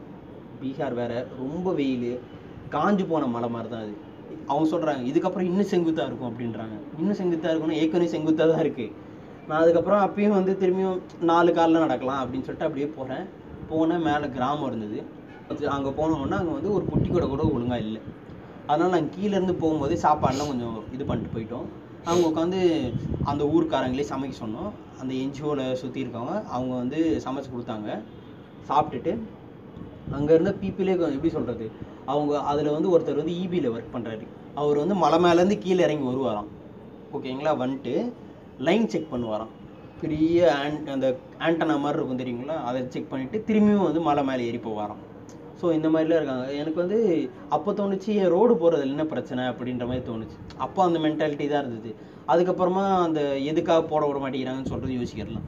பீகார் 0.60 0.94
வேற 1.00 1.12
ரொம்ப 1.42 1.72
வெயில் 1.80 2.10
காஞ்சு 2.74 3.04
போன 3.12 3.28
மலை 3.34 3.48
மாதிரி 3.54 3.70
தான் 3.74 3.84
அது. 3.84 3.94
அவங்க 4.50 4.66
சொல்கிறாங்க 4.72 5.02
இதுக்கப்புறம் 5.10 5.48
இன்னும் 5.50 5.70
செங்குத்தாக 5.72 6.08
இருக்கும் 6.08 6.30
அப்படின்றாங்க. 6.30 6.76
இன்னும் 7.00 7.18
செங்குத்தாக 7.20 7.52
இருக்கும்னா 7.52 7.78
ஏற்கனவே 7.82 8.10
செங்குத்தாக 8.14 8.48
தான் 8.52 8.64
இருக்குது 8.64 8.92
நான் 9.48 9.62
அதுக்கப்புறம் 9.62 10.02
அப்பயும் 10.06 10.36
வந்து 10.38 10.52
திரும்பியும் 10.62 10.98
நாலு 11.30 11.50
காலில் 11.56 11.84
நடக்கலாம் 11.84 12.20
அப்படின்னு 12.22 12.46
சொல்லிட்டு 12.46 12.68
அப்படியே 12.68 12.88
போகிறேன் 12.98 13.24
போனேன் 13.70 14.04
மேலே 14.08 14.26
கிராமம் 14.36 14.68
இருந்தது. 14.70 14.98
அங்கே 15.76 15.90
போனோன்னா 15.98 16.38
அங்கே 16.40 16.54
வந்து 16.58 16.72
ஒரு 16.76 16.84
குட்டி 16.90 17.08
கூட 17.08 17.24
கூட 17.32 17.42
ஒழுங்காக 17.54 17.84
இல்லை. 17.86 18.00
அதனால் 18.70 18.94
நாங்கள் 18.94 19.14
கீழேருந்து 19.16 19.54
போகும்போதே 19.62 19.96
சாப்பாடெலாம் 20.04 20.50
கொஞ்சம் 20.52 20.78
இது 20.94 21.04
பண்ணிட்டு 21.08 21.34
போயிட்டோம். 21.36 21.66
அவங்க 22.08 22.24
உட்காந்து 22.30 22.60
அந்த 23.30 23.42
ஊருக்காரங்களே 23.54 24.06
சமைக்க 24.12 24.36
சொன்னோம். 24.44 24.70
அந்த 25.00 25.12
என்ஜிஓவில் 25.22 25.78
சுற்றி 25.80 26.02
இருக்கவங்க 26.04 26.36
அவங்க 26.56 26.72
வந்து 26.82 26.98
சமைச்சு 27.24 27.50
கொடுத்தாங்க. 27.54 27.88
சாப்பிட்டுட்டு 28.68 29.12
அங்கே 30.16 30.32
இருந்த 30.36 30.52
பீப்புளே 30.60 30.94
எப்படி 31.16 31.32
சொல்கிறது 31.36 31.66
அவங்க 32.12 32.32
அதில் 32.50 32.74
வந்து 32.76 32.92
ஒருத்தர் 32.94 33.20
வந்து 33.22 33.36
ஈபியில் 33.42 33.72
ஒர்க் 33.74 33.94
பண்ணுறாரு 33.94 34.26
அவர் 34.60 34.82
வந்து 34.82 34.96
மலை 35.04 35.18
மேலேருந்து 35.24 35.58
கீழே 35.64 35.82
இறங்கி 35.86 36.06
வருவாராம். 36.10 36.48
ஓகேங்களா? 37.16 37.52
வந்துட்டு 37.62 37.94
லைன் 38.68 38.90
செக் 38.92 39.12
பண்ணுவாராம். 39.12 39.52
பெரிய 40.00 40.38
ஆன் 40.58 40.76
அந்த 40.94 41.06
ஆண்டனா 41.46 41.74
மாதிரி 41.84 41.98
இருக்கும் 41.98 42.20
தெரியுங்களா? 42.22 42.56
அதை 42.68 42.80
செக் 42.94 43.10
பண்ணிவிட்டு 43.12 43.38
திரும்பியும் 43.48 43.86
வந்து 43.88 44.00
மலை 44.08 44.22
மேலே 44.28 44.46
ஏறி 44.50 44.60
போவாராம். 44.66 45.00
ஸோ 45.60 45.72
இந்த 45.76 45.88
மாதிரிலாம் 45.88 46.20
இருக்காங்க. 46.20 46.46
எனக்கு 46.60 46.78
வந்து 46.82 46.98
அப்போ 47.56 47.70
தோணுச்சு 47.72 48.10
என் 48.20 48.32
ரோடு 48.34 48.54
போகிறதுல 48.54 48.94
என்ன 48.96 49.04
பிரச்சனை? 49.04 49.42
அப்படின்ற 49.52 49.86
மாதிரி 49.90 50.04
தோணுச்சு. 50.10 50.36
அப்போ 50.64 50.80
அந்த 50.84 50.98
மென்டாலிட்டி 50.98 51.46
தான் 51.48 51.64
இருந்தது. 51.64 51.90
அதுக்கப்புறமா 52.32 52.84
அந்த 53.06 53.20
எதுக்காக 53.50 53.82
போட 53.92 54.02
விட 54.06 54.18
மாட்டேங்கிறாங்கன்னு 54.24 54.72
சொல்கிறது 54.72 54.98
யோசிக்கிறலாம். 54.98 55.46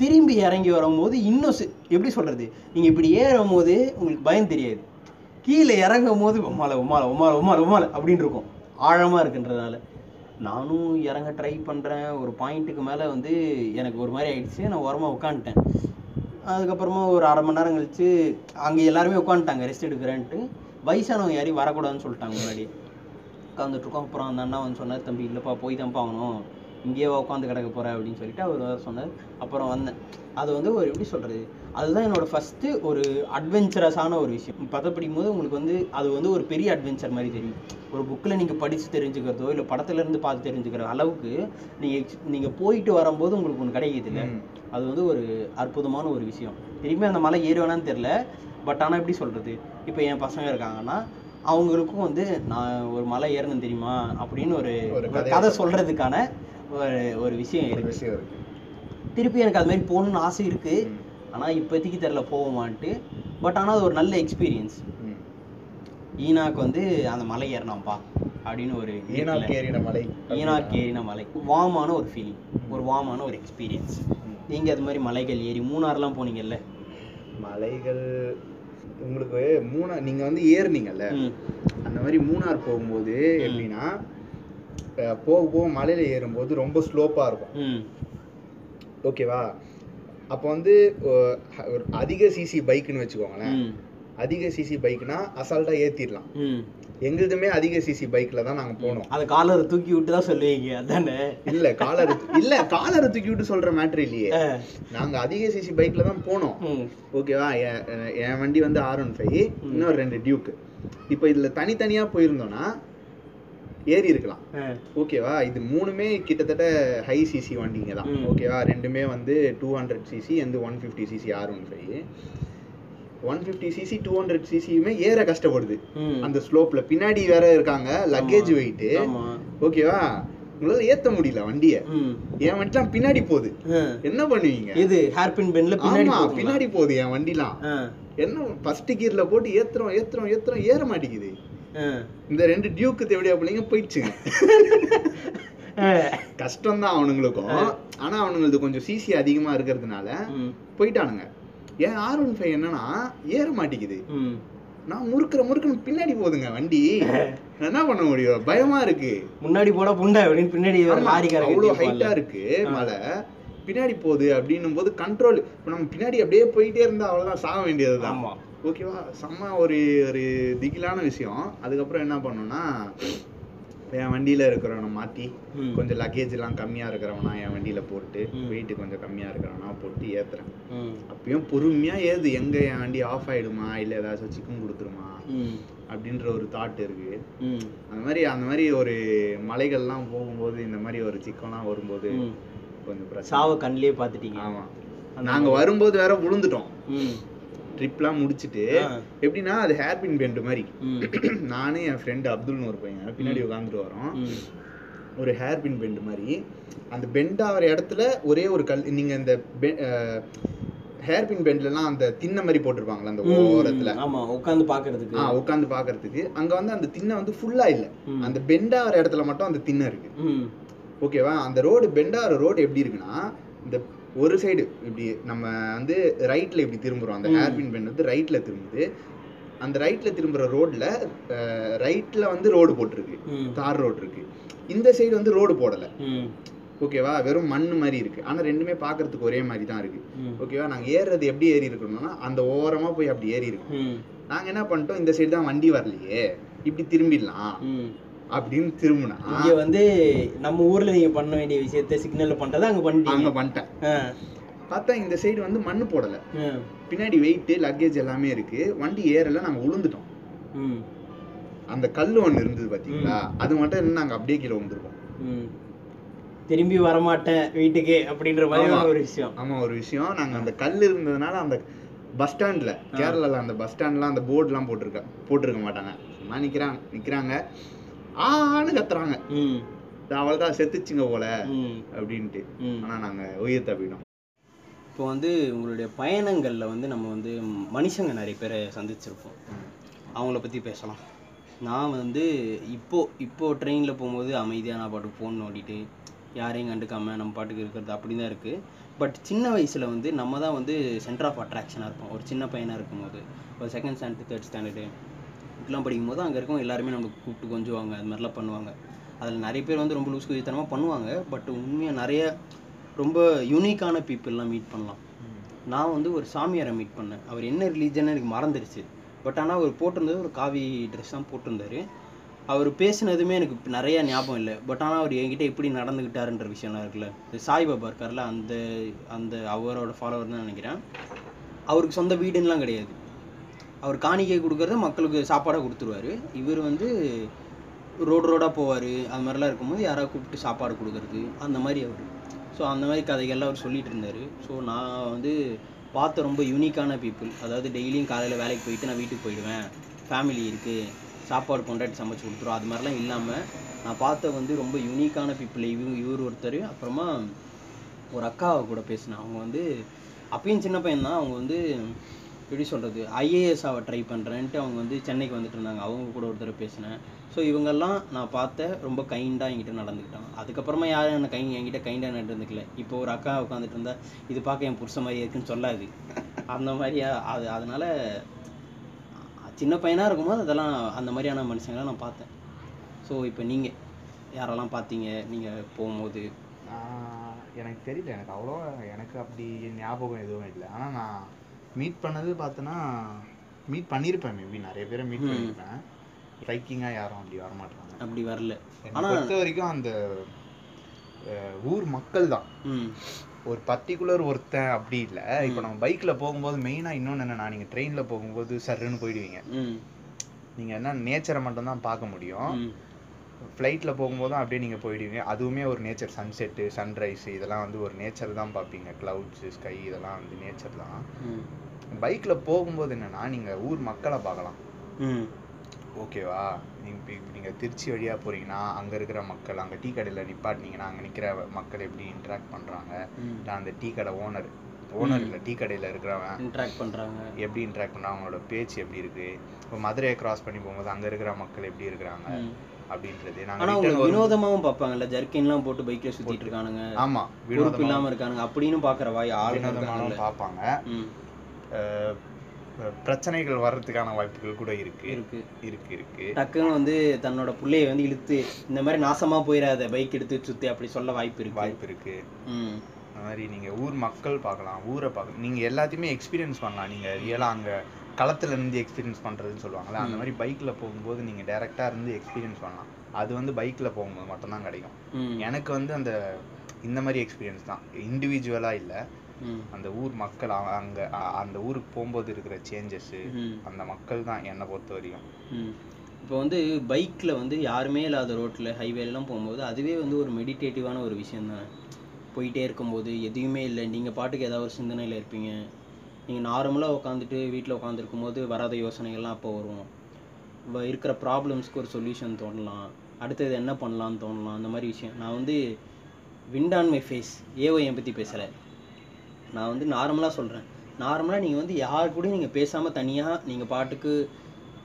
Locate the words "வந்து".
13.14-13.32, 24.64-24.80, 30.56-30.70, 35.60-35.76, 36.16-36.30, 44.90-45.04, 52.06-52.24, 66.54-67.10, 80.24-80.42, 90.54-90.74, 108.66-108.80, 119.14-119.36, 120.44-120.60, 216.54-216.74, 217.20-217.34, 225.74-225.96, 227.90-228.04, 232.28-232.50, 235.10-235.30, 249.54-249.80, 255.40-255.58, 285.04-285.54, 286.68-286.88, 287.08-287.40, 291.90-292.24, 299.86-300.12, 300.52-301.00, 309.80-309.96, 315.96-316.10, 336.68-336.88, 345.14-345.32, 354.38-354.52, 359.44-359.62, 361.40-361.58, 364.82-364.96, 417.64-417.78, 420.20-420.36, 456.76-456.94, 457.90-458.06, 473.34-473.52, 475.72-475.94, 486.38-486.58, 487.38-487.56, 489.96-490.16, 505.38-505.56, 509.72-509.86, 511.62-511.74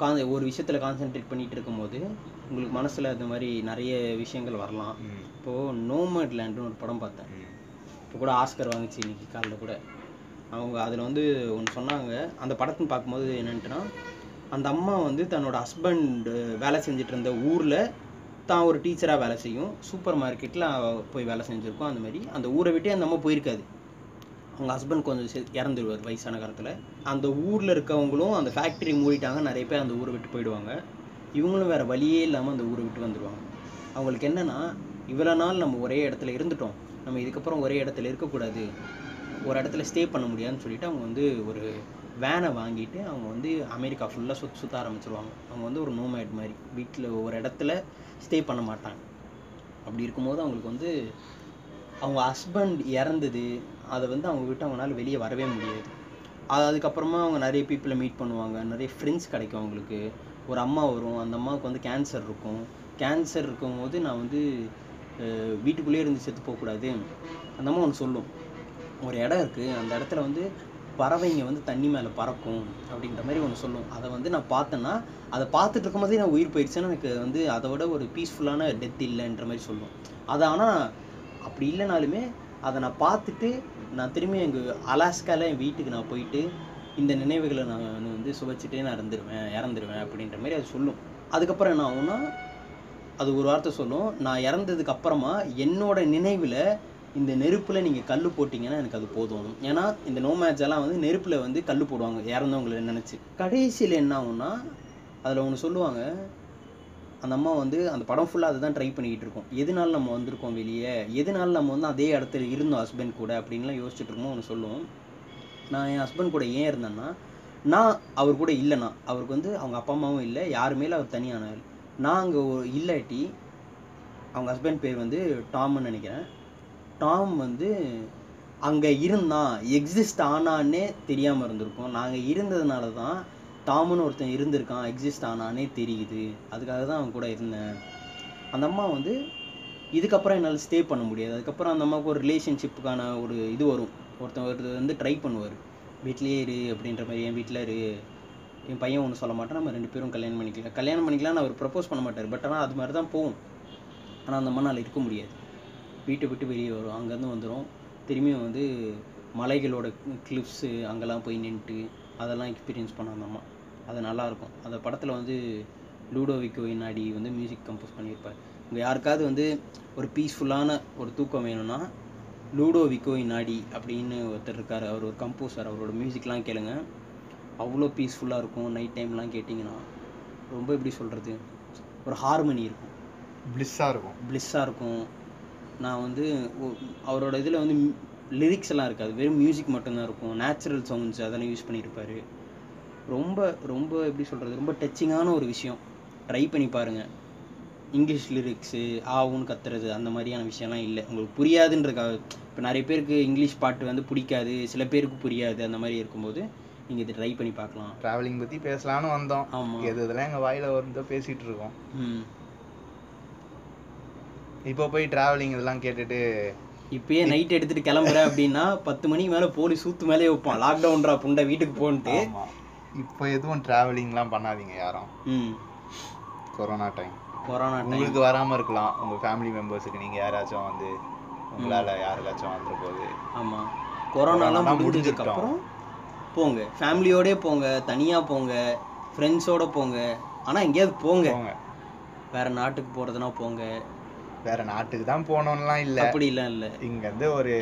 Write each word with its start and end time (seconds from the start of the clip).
கான் 0.02 0.22
ஒரு 0.36 0.44
விஷயத்தில் 0.50 0.84
கான்சென்ட்ரேட் 0.86 1.32
பண்ணிட்டு 1.32 1.56
இருக்கும்போது 1.58 2.00
உங்களுக்கு 2.48 2.76
மனசில் 2.80 3.14
அந்த 3.14 3.28
மாதிரி 3.32 3.50
நிறைய 3.70 3.94
விஷயங்கள் 4.24 4.64
வரலாம். 4.64 4.96
இப்போது 5.36 5.76
நோமட் 5.92 6.36
லேண்டுன்னு 6.40 6.70
ஒரு 6.72 6.78
படம் 6.84 7.04
பார்த்தேன். 7.04 7.30
இப்போ 8.06 8.18
கூட 8.24 8.34
ஆஸ்கர் 8.42 8.74
வாங்குச்சு 8.74 9.00
இன்னைக்கு 9.06 9.28
காலைல 9.36 9.58
கூட. 9.64 9.74
அவங்க 10.54 10.78
அதில் 10.86 11.06
வந்து 11.08 11.24
ஒன்று 11.56 11.76
சொன்னாங்க. 11.78 12.12
அந்த 12.44 12.54
படத்தை 12.62 12.88
பார்க்கும்போது 12.94 13.28
என்னென்ட்டுனா 13.42 13.80
அந்த 14.56 14.68
அம்மா 14.74 14.96
வந்து 15.08 15.24
தன்னோட 15.34 15.56
ஹஸ்பண்ட் 15.64 16.28
வேலை 16.64 16.80
செஞ்சுட்டு 16.88 17.14
இருந்த 17.14 17.32
ஊரில் 17.52 17.80
தான் 18.50 18.66
ஒரு 18.70 18.78
டீச்சராக 18.84 19.22
வேலை 19.24 19.38
செய்யும். 19.44 19.72
சூப்பர் 19.90 20.20
மார்க்கெட்டில் 20.24 20.66
போய் 21.14 21.30
வேலை 21.30 21.44
செஞ்சுருக்கோம். 21.48 21.90
அந்த 21.92 22.02
மாதிரி 22.04 22.20
அந்த 22.38 22.48
ஊரை 22.58 22.72
விட்டே 22.76 22.94
அந்த 22.96 23.08
அம்மா 23.08 23.18
போயிருக்காது. 23.26 23.64
அவங்க 24.56 24.70
ஹஸ்பண்ட் 24.76 25.08
கொஞ்சம் 25.08 25.48
இறந்துருவார் 25.60 26.06
வயசான 26.08 26.38
காலத்தில். 26.44 26.72
அந்த 27.14 27.28
ஊரில் 27.50 27.74
இருக்கவங்களும் 27.76 28.36
அந்த 28.40 28.52
ஃபேக்ட்ரி 28.58 28.94
மூடிட்டாங்க. 29.02 29.42
நிறைய 29.50 29.66
பேர் 29.72 29.84
அந்த 29.86 29.96
ஊரை 30.02 30.12
விட்டு 30.14 30.30
போயிடுவாங்க. 30.36 30.72
இவங்களும் 31.40 31.72
வேறு 31.74 31.86
வழியே 31.94 32.22
இல்லாமல் 32.28 32.54
அந்த 32.56 32.66
ஊரை 32.72 32.84
விட்டு 32.84 33.06
வந்துடுவாங்க 33.06 33.42
அவங்களுக்கு 33.98 34.28
என்னென்னா 34.30 34.60
இவ்வளோ 35.12 35.34
நாள் 35.42 35.62
நம்ம 35.64 35.80
ஒரே 35.86 35.98
இடத்துல 36.10 36.32
இருந்துட்டோம். 36.38 36.76
நம்ம 37.06 37.20
இதுக்கப்புறம் 37.24 37.64
ஒரே 37.66 37.76
இடத்துல 37.84 38.10
இருக்கக்கூடாது. 38.12 38.64
ஒரு 39.48 39.58
இடத்துல 39.62 39.84
ஸ்டே 39.90 40.04
பண்ண 40.14 40.26
முடியாதுன்னு 40.28 40.64
சொல்லிட்டு 40.64 40.88
அவங்க 40.88 41.04
வந்து 41.08 41.24
ஒரு 41.50 41.64
வேனை 42.24 42.50
வாங்கிட்டு 42.60 43.00
அவங்க 43.12 43.28
வந்து 43.34 43.52
அமெரிக்கா 43.78 44.06
ஃபுல்லாக 44.12 44.38
சுத்த 44.42 44.60
சுற்ற 44.62 44.76
ஆரம்பிச்சிருவாங்க. 44.82 45.32
அவங்க 45.50 45.66
வந்து 45.68 45.82
ஒரு 45.84 45.92
நோமேட் 46.00 46.32
மாதிரி. 46.38 46.54
வீட்டில் 46.78 47.08
ஒரு 47.26 47.36
இடத்துல 47.42 47.72
ஸ்டே 48.26 48.40
பண்ண 48.50 48.62
மாட்டாங்க. 48.70 49.00
அப்படி 49.88 50.06
இருக்கும்போது 50.08 50.40
அவங்களுக்கு 50.44 50.72
வந்து 50.74 50.92
அவங்க 52.04 52.20
ஹஸ்பண்ட் 52.30 52.80
இறந்தது 53.00 53.44
அதை 53.96 54.06
வந்து 54.14 54.28
அவங்க 54.30 54.46
விட்டு 54.50 54.66
அவங்களால 54.68 54.96
வெளியே 55.02 55.18
வரவே 55.26 55.46
முடியாது. 55.56 55.84
அது 56.54 56.64
அதுக்கப்புறமா 56.70 57.20
அவங்க 57.26 57.40
நிறைய 57.46 57.62
பீப்புளை 57.70 57.96
மீட் 58.02 58.20
பண்ணுவாங்க. 58.22 58.58
நிறைய 58.72 58.90
ஃப்ரெண்ட்ஸ் 58.96 59.32
கிடைக்கும் 59.34 59.62
அவங்களுக்கு. 59.62 60.00
ஒரு 60.50 60.60
அம்மா 60.66 60.86
வரும். 60.94 61.20
அந்த 61.24 61.36
அம்மாவுக்கு 61.40 61.70
வந்து 61.70 61.84
கேன்சர் 61.90 62.26
இருக்கும். 62.30 62.62
கேன்சர் 63.02 63.46
இருக்கும் 63.50 63.78
போது 63.82 64.00
நான் 64.08 64.22
வந்து 64.24 64.42
வீட்டுக்குள்ளேயே 65.66 66.04
இருந்து 66.06 66.26
செத்து 66.26 66.42
போகக்கூடாது. 66.46 66.90
அந்த 67.58 67.68
அம்மா 67.72 67.84
ஒன்று 67.86 68.02
சொல்லும். 68.04 68.28
ஒரு 69.04 69.16
இடம் 69.26 69.42
இருக்குது 69.44 69.76
அந்த 69.82 69.92
இடத்துல 69.98 70.24
வந்து 70.28 70.44
பறவைங்க 71.00 71.44
வந்து 71.48 71.62
தண்ணி 71.70 71.88
மேலே 71.94 72.10
பறக்கும் 72.20 72.64
அப்படின்ற 72.92 73.22
மாதிரி 73.28 73.40
ஒன்று 73.46 73.62
சொல்லும். 73.64 73.88
அதை 73.96 74.08
வந்து 74.10 74.30
நான் 74.36 74.52
பார்த்தேன்னா 74.54 74.94
அதை 75.30 75.46
பார்த்துட்டு 75.56 75.86
இருக்கும்போதே 75.86 76.20
நான் 76.22 76.36
உயிர் 76.36 76.54
போயிடுச்சுன்னா 76.54 76.90
எனக்கு 76.92 77.12
வந்து 77.20 77.42
அதை 77.56 77.70
விட 77.72 77.88
ஒரு 77.96 78.06
பீஸ்ஃபுல்லான 78.16 78.70
டெத் 78.84 79.04
இல்லைன்ற 79.08 79.46
மாதிரி 79.50 79.64
சொல்லும். 79.70 79.92
அது 80.26 80.46
ஆனால் 80.46 80.80
அப்படி 81.48 81.66
இல்லைனாலுமே 81.74 82.24
அதை 82.62 82.78
நான் 82.86 83.02
பார்த்துட்டு 83.06 83.50
நான் 83.98 84.12
திரும்பி 84.12 84.40
எங்கள் 84.46 84.78
அலாஸ்காவில் 84.94 85.50
என் 85.50 85.62
வீட்டுக்கு 85.66 85.96
நான் 85.98 86.12
போயிட்டு 86.14 86.42
இந்த 87.02 87.14
நினைவுகளை 87.16 87.64
நான் 87.64 87.86
வந்து 88.16 88.32
சுவைச்சிட்டே 88.40 88.82
நான் 88.82 88.98
இறந்துருவேன் 88.98 89.48
இறந்துருவேன் 89.60 90.04
அப்படின்ற 90.06 90.38
மாதிரி 90.42 90.58
அது 90.60 90.74
சொல்லும். 90.74 91.00
அதுக்கப்புறம் 91.30 91.74
என்ன 91.74 91.86
ஆகும்னா 91.90 92.18
அது 93.18 93.30
ஒரு 93.38 93.48
வார்த்தை 93.48 93.72
சொல்லும். 93.72 94.08
நான் 94.26 94.46
இறந்ததுக்கு 94.50 94.94
அப்புறமா 94.94 95.34
என்னோட 95.66 96.00
நினைவில் 96.06 96.60
இந்த 97.20 97.34
நெருப்பில் 97.42 97.84
நீங்கள் 97.86 98.08
கல் 98.10 98.26
போட்டிங்கன்னா 98.38 98.80
எனக்கு 98.82 98.98
அது 99.00 99.08
போதும். 99.18 99.50
ஏன்னா 99.62 99.84
இந்த 100.10 100.20
நோ 100.20 100.32
மேட்ச் 100.40 100.64
எல்லாம் 100.66 100.82
வந்து 100.86 100.98
நெருப்பில் 101.06 101.44
வந்து 101.44 101.60
கல் 101.64 101.90
போடுவாங்க. 101.92 102.22
இறந்தவங்களை 102.36 102.82
நினச்சி. 102.92 103.18
கடைசியில் 103.42 103.92
என்ன 103.92 104.14
ஆகும்னா 104.20 104.50
அதில் 105.24 105.44
ஒன்று 105.44 105.64
சொல்லுவாங்க 105.66 106.02
அந்த 107.24 107.36
அம்மா 107.36 107.52
வந்து 107.52 107.78
அந்த 107.92 108.04
படம் 108.10 108.28
ஃபுல்லாக 108.30 108.52
அதை 108.52 108.60
தான் 108.60 108.76
ட்ரை 108.78 108.90
பண்ணிக்கிட்டு 108.94 109.26
இருக்கோம். 109.26 109.48
எதனால 109.62 109.96
நம்ம 109.98 110.12
வந்திருக்கோம் 110.18 110.58
வெளியே? 110.62 110.96
எதனால 111.22 111.56
நம்ம 111.60 111.72
வந்து 111.76 111.88
அதே 111.88 112.08
இடத்துல 112.18 112.50
இருந்தோம் 112.56 112.82
ஹஸ்பண்ட் 112.84 113.20
கூட 113.22 113.32
அப்படின்லாம் 113.42 113.80
யோசிச்சுட்டு 113.82 114.12
இருக்கோம் 114.12 114.34
ஒன்று 114.34 114.50
சொல்லுவோம். 114.52 114.84
நான் 115.70 115.88
என் 115.88 116.04
ஹஸ்பண்ட் 116.06 116.36
கூட 116.36 116.46
ஏன் 116.46 116.70
இருந்தேன்னா 116.72 117.08
நான் 117.74 118.00
அவர் 118.14 118.42
கூட 118.42 118.52
இல்லைனா 118.52 118.90
அவருக்கு 119.06 119.36
வந்து 119.38 119.58
அவங்க 119.58 119.78
அப்பா 119.78 119.94
அம்மாவும் 119.94 120.26
இல்லை. 120.28 120.44
யாருமேல 120.52 120.98
அவர் 121.00 121.16
தனியானவர். 121.18 121.62
நான் 121.98 122.22
அங்கே 122.24 122.42
இல்லாட்டி 122.80 123.22
அவங்க 124.34 124.50
ஹஸ்பண்ட் 124.54 124.84
பேர் 124.86 125.04
வந்து 125.04 125.20
டாம்னு 125.54 125.88
நினைக்கிறேன். 125.90 126.26
டாம் 127.02 127.34
வந்து 127.46 127.70
அங்கே 128.68 128.92
இருந்தான் 129.06 129.54
எக்ஸிஸ்ட் 129.78 130.22
ஆனான்னே 130.34 130.84
தெரியாமல் 131.10 131.46
இருந்திருக்கும். 131.48 131.92
நாங்கள் 131.98 132.28
இருந்ததுனால 132.32 132.86
தான் 133.02 133.18
டாமுன்னு 133.68 134.06
ஒருத்தன் 134.06 134.36
இருந்திருக்கான் 134.36 134.86
எக்ஸிஸ்ட் 134.92 135.26
ஆனானே 135.32 135.66
தெரியுது. 135.80 136.24
அதுக்காக 136.54 136.82
தான் 136.90 137.00
அவன் 137.00 137.16
கூட 137.18 137.28
இருந்தேன். 137.36 137.74
அந்த 138.54 138.66
அம்மா 138.70 138.86
வந்து 138.96 139.14
இதுக்கப்புறம் 139.98 140.38
என்னால் 140.40 140.64
ஸ்டே 140.66 140.80
பண்ண 140.92 141.04
முடியாது. 141.10 141.34
அதுக்கப்புறம் 141.38 141.74
அந்த 141.74 141.86
அம்மாவுக்கு 141.88 142.12
ஒரு 142.14 142.22
ரிலேஷன்ஷிப்புக்கான 142.26 143.02
ஒரு 143.24 143.36
இது 143.56 143.66
வரும். 143.72 143.94
ஒருத்தன் 144.22 144.46
ஒருத்தர் 144.48 144.80
வந்து 144.82 144.96
ட்ரை 145.02 145.14
பண்ணுவார். 145.26 145.56
வீட்லேயே 146.06 146.40
இரு 146.46 146.58
அப்படின்ற 146.74 147.04
மாதிரி 147.08 147.26
என் 147.28 147.38
வீட்டில் 147.40 147.62
இரு. 147.66 147.80
என் 148.72 148.82
பையன் 148.84 149.04
ஒன்று 149.06 149.22
சொல்ல 149.22 149.34
மாட்டேன். 149.38 149.58
நம்ம 149.60 149.74
ரெண்டு 149.78 149.90
பேரும் 149.94 150.14
கல்யாணம் 150.16 150.40
பண்ணிக்கலாம். 150.42 150.78
கல்யாணம் 150.80 151.08
பண்ணிக்கலாம்னு 151.08 151.42
அவர் 151.44 151.60
ப்ரப்போஸ் 151.62 151.90
பண்ண 151.92 152.04
மாட்டார். 152.06 152.30
பட் 152.34 152.46
ஆனால் 152.50 152.64
அது 152.66 152.78
மாதிரி 152.80 152.96
தான் 153.00 153.12
போகும். 153.16 153.38
ஆனால் 154.26 154.40
அந்த 154.42 154.54
மண்ணால் 154.58 154.84
இருக்க 154.84 155.00
முடியாது. 155.08 155.34
வீட்டை 156.08 156.28
விட்டு 156.28 156.46
வெளியே 156.48 156.72
வரும். 156.72 156.96
அங்கேருந்து 156.98 157.34
வந்துடும் 157.34 157.66
திரும்பியும் 158.08 158.46
வந்து 158.46 158.64
மலைகளோட 159.42 159.88
கிளிப்ஸு 160.28 160.70
அங்கெல்லாம் 160.92 161.24
போய் 161.24 161.38
நின்றுட்டு 161.38 161.78
அதெல்லாம் 162.18 162.52
எக்ஸ்பீரியன்ஸ் 162.54 162.96
பண்ண 162.98 163.16
அந்த 163.16 163.26
அம்மா. 163.26 163.42
அது 163.88 164.00
நல்லாயிருக்கும். 164.02 164.54
அந்த 164.64 164.78
படத்தில் 164.78 165.18
வந்து 165.20 165.36
லூடோவிக்கோ 166.14 166.64
இன்னாடி 166.74 167.14
வந்து 167.14 167.30
மியூசிக் 167.30 167.68
கம்போஸ் 167.70 167.96
பண்ணியிருப்பார். 167.98 168.38
உங்கள் 168.70 168.84
யாருக்காவது 168.86 169.24
வந்து 169.24 169.46
ஒரு 169.96 170.08
பீஸ்ஃபுல்லான 170.16 170.70
ஒரு 170.98 171.10
தூக்கம் 171.14 171.44
வேணும்னா 171.44 171.80
லூடோவிக்கோ 172.54 173.14
இன்னாடி 173.24 173.58
அப்படின்னு 173.78 174.18
ஒருத்தர் 174.32 174.58
இருக்கார். 174.60 174.86
அவர் 174.92 175.04
ஒரு 175.04 175.18
கம்போசர் 175.24 175.70
அவரோட 175.72 175.92
மியூசிக்லாம் 176.02 176.46
கேளுங்க. 176.50 176.74
அவ்வளோ 177.60 177.88
பீஸ்ஃபுல்லாக 177.98 178.42
இருக்கும். 178.44 178.70
நைட் 178.72 178.98
டைம்லாம் 178.98 179.34
கேட்டிங்கன்னா 179.36 179.76
ரொம்ப 180.52 180.70
எப்படி 180.74 180.92
சொல்கிறது 181.00 181.34
ஒரு 182.06 182.16
ஹார்மனி 182.24 182.64
இருக்கும். 182.70 182.94
பிளிஸ்ஸாக 183.54 183.94
இருக்கும். 183.94 184.18
ப்ளிஸ்ஸாக 184.30 184.66
இருக்கும். 184.68 185.00
நான் 185.82 186.02
வந்து 186.02 186.50
அவரோட 187.08 187.40
இதில் 187.40 187.58
வந்து 187.58 187.94
லிரிக்ஸ் 188.32 188.70
எல்லாம் 188.70 188.86
இருக்காது. 188.86 189.14
வெறும் 189.14 189.38
மியூசிக் 189.38 189.68
மட்டும்தான் 189.68 190.04
இருக்கும். 190.04 190.36
நேச்சுரல் 190.36 190.82
சவுண்ட்ஸ் 190.82 191.26
அதெல்லாம் 191.26 191.52
யூஸ் 191.54 191.68
பண்ணியிருப்பாரு 191.70 192.24
ரொம்ப 193.10 193.58
ரொம்ப 193.68 194.06
எப்படி 194.06 194.24
சொல்கிறது 194.24 194.56
ரொம்ப 194.56 194.74
டச்சிங்கான 194.82 195.34
ஒரு 195.34 195.46
விஷயம். 195.46 195.78
ட்ரை 196.28 196.52
பண்ணி 196.52 196.68
பாருங்கள் 196.68 197.10
இங்கிலீஷ் 197.92 198.34
லிரிக்ஸு 198.34 198.82
ஆவுன்னு 199.06 199.50
கத்துறது 199.52 199.92
அந்த 199.92 200.10
மாதிரியான 200.10 200.44
விஷயம்லாம் 200.44 200.84
இல்லை. 200.84 201.04
உங்களுக்கு 201.10 201.44
புரியாதுன்றதுக்காக 201.44 202.14
இப்போ 202.50 202.62
நிறைய 202.62 202.88
பேருக்கு 202.88 203.24
இங்கிலீஷ் 203.24 203.60
பாட்டு 203.60 203.86
வந்து 203.86 204.04
பிடிக்காது. 204.04 204.68
சில 204.68 204.86
பேருக்கு 204.86 205.30
புரியாது. 205.30 205.64
அந்த 205.64 205.78
மாதிரி 205.78 205.98
இருக்கும்போது 205.98 206.44
நீங்கள் 206.88 207.06
இதை 207.06 207.16
ட்ரை 207.16 207.38
பண்ணி 207.38 207.52
பார்க்கலாம். 207.52 207.94
ட்ராவலிங் 208.04 208.40
பற்றி 208.40 208.58
பேசலான்னு 208.58 209.10
வந்தோம். 209.18 209.46
ஆமாம் 209.52 209.84
எது 209.84 210.04
இதெல்லாம் 210.04 210.26
எங்கள் 210.26 210.40
வாயில் 210.40 210.70
வருந்தோ 210.70 211.00
பேசிகிட்டு 211.00 211.46
இருக்கோம். 211.46 211.72
ம். 211.96 212.24
இப்போ 214.66 214.88
போய் 214.88 215.08
ட்ராவலிங் 215.08 215.54
இதெல்லாம் 215.56 215.82
கேட்டுட்டு 215.82 216.20
இப்பயே 216.92 217.28
நைட் 217.28 217.52
எடுத்துட்டு 217.52 217.92
கிளம்புறேன் 217.92 218.28
அப்படின்னா 218.30 218.82
பத்து 218.84 219.08
மணிக்கு 219.08 219.32
மேல 219.34 219.48
போலீஸ் 219.48 219.88
சூத்து 219.88 220.04
மேலே 220.04 220.28
வைப்பான். 220.28 220.62
லாக்டவுன்ரா 220.64 221.14
புண்டை 221.24 221.46
வீட்டுக்கு 221.46 221.76
போன்ட்டு. 221.82 222.16
ஆமாம் 222.28 222.52
இப்போ 222.96 223.30
எதுவும் 223.30 223.64
ட்ராவலிங்லாம் 223.68 224.34
பண்ணாதீங்க 224.34 224.76
யாரும். 224.78 225.08
ம். 225.26 225.54
கொரோனா 226.58 226.92
டைம் 226.96 227.16
கொரோனா 227.48 227.80
உங்களுக்கு 227.84 228.20
வராமல் 228.20 228.54
இருக்கலாம். 228.54 228.94
உங்கள் 229.02 229.22
ஃபேமிலி 229.24 229.50
மெம்பர்ஸுக்கு 229.56 230.00
நீங்கள் 230.00 230.22
யாராச்சும் 230.22 230.64
வந்து 230.64 230.90
உங்களால் 231.58 232.02
யாருக்காச்சும் 232.06 232.52
வந்துட 232.54 232.76
போகுது 232.82 233.08
ஆமா. 233.36 233.60
கொரோனாலாம் 234.14 234.14
கொரோனாலாம் 234.14 234.64
முடிஞ்சதுக்கு 234.64 234.86
முடிஞ்சிட்டோம். 234.86 235.28
அப்புறம் 235.28 235.60
போங்க. 236.36 236.62
ஃபேமிலியோடய 236.80 237.36
போங்க. 237.36 237.82
தனியா 237.86 238.22
போங்க. 238.22 238.54
ஃப்ரெண்ட்ஸோட 239.18 239.72
போங்க. 239.72 240.18
ஆனா 240.44 240.60
எங்கேயாவது 240.60 240.98
போங்க. 240.98 241.28
போங்க. 241.32 241.54
வேற 242.32 242.50
நாட்டுக்கு 242.50 242.92
போறதுனா 242.96 243.32
போங்க. 243.36 243.62
வேற 244.48 244.60
நாட்டுக்கு 244.72 245.06
தான் 245.12 245.28
போகணும்லாம் 245.30 245.84
இல்லை. 245.88 246.02
அப்படிலாம் 246.04 246.52
இல்ல. 246.54 246.66
இங்கேருந்து 246.88 247.28
ஒரு 247.40 247.54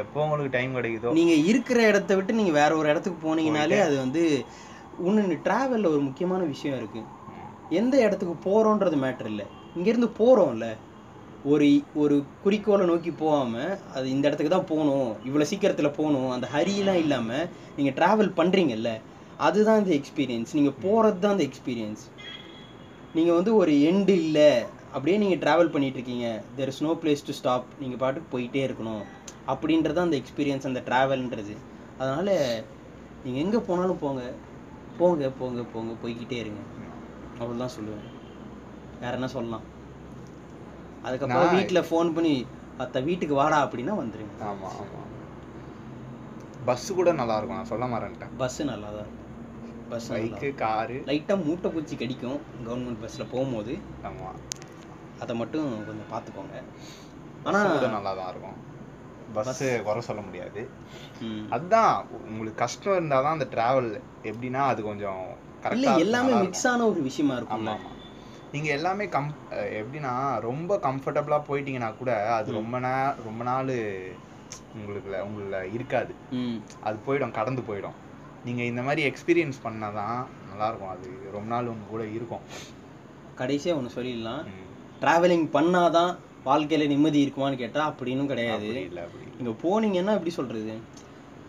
எப்போ 0.00 0.18
உங்களுக்கு 0.24 0.54
டைம் 0.56 0.76
கிடைக்குதோ. 0.78 1.10
நீங்க 1.18 1.34
இருக்கிற 1.50 1.80
இடத்த 1.90 2.14
விட்டு 2.16 2.38
நீங்க 2.40 2.52
வேற 2.60 2.70
ஒரு 2.80 2.88
இடத்துக்கு 2.92 3.18
போனீங்கனாலே 3.26 3.78
அது 3.86 3.96
வந்து 4.04 4.22
இன்னொன்று 5.06 5.36
டிராவல்ல 5.46 5.92
ஒரு 5.94 6.02
முக்கியமான 6.08 6.42
விஷயம் 6.54 6.78
இருக்கு. 6.80 7.02
எந்த 7.80 7.94
இடத்துக்கு 8.06 8.34
போறோன்றது 8.48 8.98
மேட்டர் 9.04 9.30
இல்லை. 9.32 9.46
இங்கேருந்து 9.76 10.10
போறோம்ல. 10.20 10.66
ஒரு 11.52 11.66
ஒரு 12.02 12.14
குறிக்கோளை 12.44 12.84
நோக்கி 12.90 13.10
போகாம 13.20 13.52
அது 13.94 14.06
இந்த 14.10 14.24
இடத்துக்கு 14.28 14.54
தான் 14.54 14.70
போகணும் 14.70 15.10
இவ்வளோ 15.28 15.44
சீக்கிரத்துல 15.50 15.88
போகணும் 15.98 16.30
அந்த 16.36 16.46
ஹரியெல்லாம் 16.54 17.00
இல்லாம 17.02 17.28
நீங்க 17.76 17.90
டிராவல் 17.98 18.30
பண்றீங்கல்ல 18.38 18.92
அதுதான் 19.46 19.80
இந்த 19.82 19.92
எக்ஸ்பீரியன்ஸ் 19.98 20.54
நீங்க 20.58 20.72
போறது 20.84 21.18
தான் 21.24 21.34
அந்த 21.34 21.44
எக்ஸ்பீரியன்ஸ் 21.48 22.02
நீங்க 23.14 23.30
வந்து 23.32 23.52
ஒரு 23.56 23.72
எண்டு 23.90 24.14
இல்லை. 24.24 24.50
அப்படியே 24.92 25.16
நீங்க 25.18 25.36
டிராவல் 25.44 25.72
பண்ணிட்டு 25.74 25.98
இருக்கீங்க 25.98 26.28
there 26.56 26.70
is 26.72 26.82
no 26.82 26.92
place 27.02 27.26
to 27.26 27.32
stop 27.32 27.66
நீங்க 27.78 27.96
பாட்டுக்கு 27.96 28.28
போயிட்டே 28.34 28.62
இருக்கணும். 28.68 29.04
அப்படின்றது 29.52 30.00
அந்த 30.06 30.16
எக்ஸ்பீரியன்ஸ் 30.22 30.68
அந்த 30.70 30.82
டிராவல்ன்றது 30.88 31.54
அதனால 31.98 32.28
நீங்க 33.24 33.38
எங்க 33.44 33.58
போனாலும் 33.68 34.02
போங்க. 34.04 34.22
போங்க 34.98 35.30
போங்க 35.40 35.62
போங்க. 35.74 35.92
போய்க்கிட்டே 36.02 36.38
இருங்க. 36.44 36.62
அவ்வளவுதான் 37.38 37.74
சொல்லுவேன். 37.76 38.06
வேற 39.00 39.12
என்ன 39.18 39.28
சொல்லலாம்? 39.28 39.64
அதுக்கப்புறம் 41.06 41.54
வீட்ல 41.56 41.80
ஃபோன் 41.88 42.14
பண்ணி 42.14 42.34
அத்த 42.82 43.02
வீட்டுக்கு 43.08 43.34
வாடா 43.40 43.58
அப்படின்னா 43.66 43.94
வந்துருங்க. 44.02 44.34
ஆமாம் 44.50 44.76
ஆமாம் 44.82 45.04
பஸ்ஸு 46.68 46.92
கூட 46.98 47.12
நல்லா 47.20 47.36
இருக்கும் 47.36 47.58
நான் 47.58 47.72
சொல்ல 47.72 47.86
மறந்துட்டேன். 47.86 48.32
பஸ் 48.42 48.60
நல்லா 48.70 48.88
தான் 48.94 49.04
இருக்கும் 49.04 49.24
பஸ் 49.90 50.08
பைக்கு 50.12 50.48
காரு 50.54 50.96
லைட்டாக 51.08 51.44
மூட்டை 51.44 51.70
பூச்சி 51.70 51.96
கடிக்கும். 51.96 52.38
கவர்மெண்ட் 52.66 53.02
பஸ்ஸில் 53.02 53.30
போகும்போது. 53.34 53.74
ஆமாம் 54.08 54.38
அதை 55.22 55.34
மட்டும் 55.36 55.68
கொஞ்சம் 55.88 56.10
பார்த்துக்கோங்க. 56.12 56.56
ஆனா 57.46 57.58
ஆனால் 57.62 57.96
நல்லா 57.96 58.12
தான் 58.20 58.30
இருக்கும். 58.32 58.58
பஸ்ஸு 59.36 59.68
குறை 59.86 60.00
சொல்ல 60.08 60.20
முடியாது. 60.20 60.60
அதுதான் 61.54 61.92
உங்களுக்கு 62.28 62.62
கஷ்டம் 62.64 62.96
இருந்தால் 62.98 63.24
தான் 63.26 63.36
அந்த 63.36 63.48
டிராவல் 63.54 63.90
எப்படின்னா 64.30 64.62
அது 64.72 64.80
கொஞ்சம் 64.82 65.22
இல்ல 65.26 65.66
கரெக்டாக 65.66 66.02
எல்லாமே 66.04 66.32
மிக்ஸ் 66.44 66.66
ஆன 66.70 66.86
ஒரு 66.86 67.00
விஷயமா 67.02 67.36
இருக்கும்ல 67.36 67.72
ஆமாம் 67.76 67.94
நீங்கள் 68.52 68.76
எல்லாமே 68.76 69.04
கம் 69.08 69.30
எப்படின்னா 69.80 70.12
ரொம்ப 70.48 70.76
கம்ஃபர்டபுளாக 70.86 71.46
போயிட்டீங்கன்னா 71.48 71.90
கூட 71.96 72.10
அது. 72.36 72.52
ரொம்ப 72.52 72.78
நே 72.78 72.92
ரொம்ப 73.28 73.42
நாள் 73.44 73.72
உங்களுக்குல 74.78 75.18
உங்கள 75.28 75.62
இருக்காது. 75.76 76.12
அது 76.88 76.96
போயிடும் 77.06 77.36
கடந்து 77.38 77.62
போயிடும். 77.68 77.96
நீங்கள் 78.44 78.68
இந்த 78.70 78.82
மாதிரி 78.82 79.02
எக்ஸ்பீரியன்ஸ் 79.10 79.58
பண்ணால் 79.64 79.98
தான் 80.00 80.18
நல்லாயிருக்கும். 80.50 80.92
அது 80.94 81.08
ரொம்ப 81.32 81.48
நாள் 81.54 81.72
உங்க 81.72 81.86
கூட 81.90 82.04
இருக்கும். 82.16 82.44
கடைசியா 83.38 83.74
ஒன்று 83.78 83.96
சொல்லிடலாம். 83.96 84.44
டிராவலிங் 85.00 85.46
பண்ணாதான் 85.52 86.16
வாழ்க்கையில 86.44 86.86
நிம்மதி 86.86 87.20
இருக்குமான்னு 87.26 87.56
கேட்டா 87.56 87.88
அப்படின்னும் 87.88 88.26
கிடையாது. 88.26 88.66
அப்படி 88.68 88.80
இல்லை 88.80 89.02
அப்படி 89.02 89.24
நீங்க 89.38 89.52
போனீங்கன்னா 89.62 90.12
எப்படி 90.12 90.30
சொல்றது? 90.30 90.74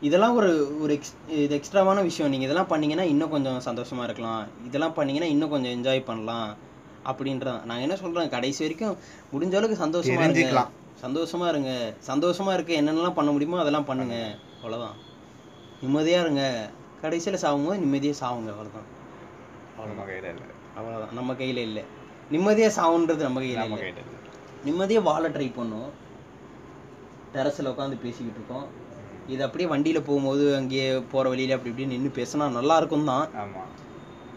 இதெல்லாம் 0.01 0.35
ஒரு 0.35 0.81
ஒரு 0.81 0.93
எக்ஸ் 0.93 1.13
இது 1.27 1.61
எக்ஸ்ட்ராவான 1.61 2.01
விஷயம். 2.01 2.31
நீங்க 2.31 2.45
இதெல்லாம் 2.45 2.67
பண்ணீங்கன்னா 2.67 3.03
இன்னும் 3.03 3.29
கொஞ்சம் 3.29 3.61
சந்தோஷமா 3.65 4.03
இருக்கலாம். 4.03 4.47
இதெல்லாம் 4.65 4.93
பண்ணீங்கன்னா 4.93 5.29
இன்னும் 5.29 5.49
கொஞ்சம் 5.49 5.73
என்ஜாய் 5.77 6.03
பண்ணலாம். 6.05 6.55
அப்படின்றதான் 7.05 7.63
நான் 7.63 7.79
என்ன 7.79 7.95
சொல்றேன்? 7.95 8.29
கடைசி 8.29 8.61
வரைக்கும் 8.63 8.97
முடிஞ்ச 9.33 9.55
அளவுக்கு 9.55 9.85
சந்தோஷமா 9.85 10.05
இருங்க. 10.05 10.27
தெரிஞ்சுக்கலாம். 10.27 10.71
சந்தோஷமா 11.03 11.47
இருங்க. 11.47 11.93
சந்தோஷமா 12.07 12.53
இருக்க 12.53 12.81
என்னென்னலாம் 12.81 13.13
பண்ண 13.13 13.31
முடியுமோ 13.31 13.59
அதெல்லாம் 13.59 13.85
பண்ணுங்க. 13.85 14.37
அவ்வளவுதான். 14.55 14.95
நிம்மதியா 15.83 16.21
இருங்க. 16.21 16.69
கடைசியில 17.01 17.37
சாகும்போது 17.43 17.81
நிம்மதியா 17.83 18.13
சாவுங்க. 18.23 18.51
அவ்வளவுதான். 18.53 18.87
நம்ம 19.77 20.03
கையில் 20.03 20.23
இல்லை 20.23 20.47
அவ்வளவுதான். 20.75 21.13
நம்ம 21.13 21.33
கையில 21.33 21.57
இல்லை. 21.57 21.83
நிம்மதியா 22.34 22.69
சாவுன்றது 22.78 23.21
நம்ம 23.28 23.41
கையில 23.43 23.63
நம்ம 23.63 23.78
கையில் 23.82 24.13
நிம்மதியாக 24.67 25.07
வாழ 25.09 25.23
ட்ரை 25.36 25.47
பண்ணோம் 25.57 25.89
டெரஸில் 27.36 27.71
உட்காந்து 27.71 27.97
பேசிக்கிட்டு 28.03 28.39
இருக்கோம். 28.39 28.65
இது 29.34 29.41
அப்படியே 29.45 29.67
வண்டியில் 29.71 30.05
போகும்போது 30.07 30.43
அங்கேயே 30.57 30.88
போகிற 31.11 31.25
வழியில 31.32 31.55
அப்படி 31.55 31.71
இப்படி 31.71 31.88
நின்று 31.93 32.09
பேசினா 32.19 32.45
நல்லா 32.57 32.75
இருக்கும் 32.82 33.09
தான் 33.11 33.25
ஆமா. 33.43 33.63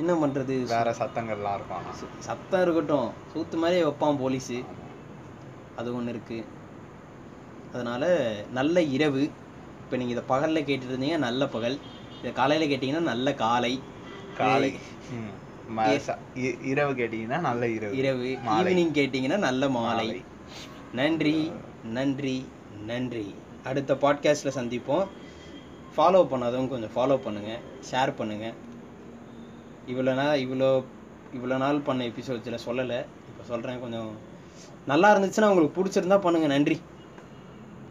என்ன 0.01 0.13
பண்ணுறது 0.23 0.55
வேற 0.75 0.89
சத்தங்கள்லாம் 1.01 1.57
இருக்கும். 1.59 1.85
சத்தம் 2.29 2.63
இருக்கட்டும். 2.65 3.09
சூத்து 3.33 3.57
மாதிரி 3.63 3.85
வைப்பான் 3.87 4.21
போலீஸு. 4.23 4.59
அது 5.81 5.89
ஒன்று 5.99 6.15
இருக்குது 6.15 6.49
அதனால் 7.75 8.09
நல்ல 8.59 8.83
இரவு. 8.97 9.25
இப்போ 9.83 9.97
நீங்கள் 10.01 10.17
இதை 10.17 10.25
பகலில் 10.33 10.67
கேட்டுட்டு 10.69 10.95
இருந்தீங்க 10.95 11.19
நல்ல 11.29 11.47
பகல். 11.57 11.77
இதை 12.21 12.33
காலையில் 12.41 12.71
கேட்டிங்கன்னா 12.73 13.11
நல்ல 13.13 13.35
காலை. 13.45 13.73
காலை. 14.41 14.73
இரவு 16.71 16.93
கேட்டீங்கன்னா 16.93 17.41
நல்ல 17.41 17.69
இரவு. 17.69 17.97
இரவு. 17.97 18.29
ஈவினிங் 18.57 18.95
கேட்டிங்கன்னா 18.99 19.39
நல்ல 19.39 19.69
மாலை. 19.69 20.23
நன்றி 20.93 21.53
நன்றி 21.97 22.37
நன்றி. 22.87 23.35
அடுத்த 23.65 23.95
பாட்காஸ்ட்டில் 23.95 24.57
சந்திப்போம். 24.59 25.05
ஃபாலோ 25.97 26.21
பண்ணாதவங்க 26.33 26.73
கொஞ்சம் 26.75 26.95
ஃபாலோ 26.97 27.17
பண்ணுங்கள் 27.27 27.61
ஷேர் 27.91 28.13
பண்ணுங்கள் 28.19 28.57
இவ்வளோ 29.93 30.15
நாள் 30.15 30.41
இவ்வளோ 30.45 30.71
இவ்வளோ 31.37 31.57
நாள் 31.65 31.81
பண்ண 31.81 32.05
எபிசோட்ஸில் 32.05 32.65
சொல்லலை. 32.67 32.99
இப்போ 33.31 33.45
சொல்கிறேன் 33.49 33.81
கொஞ்சம் 33.81 34.11
நல்லா 34.87 35.09
இருந்துச்சுன்னா 35.15 35.51
உங்களுக்கு 35.53 35.77
பிடிச்சிருந்தா 35.79 36.19
பண்ணுங்கள் 36.27 36.55
நன்றி. 36.57 36.77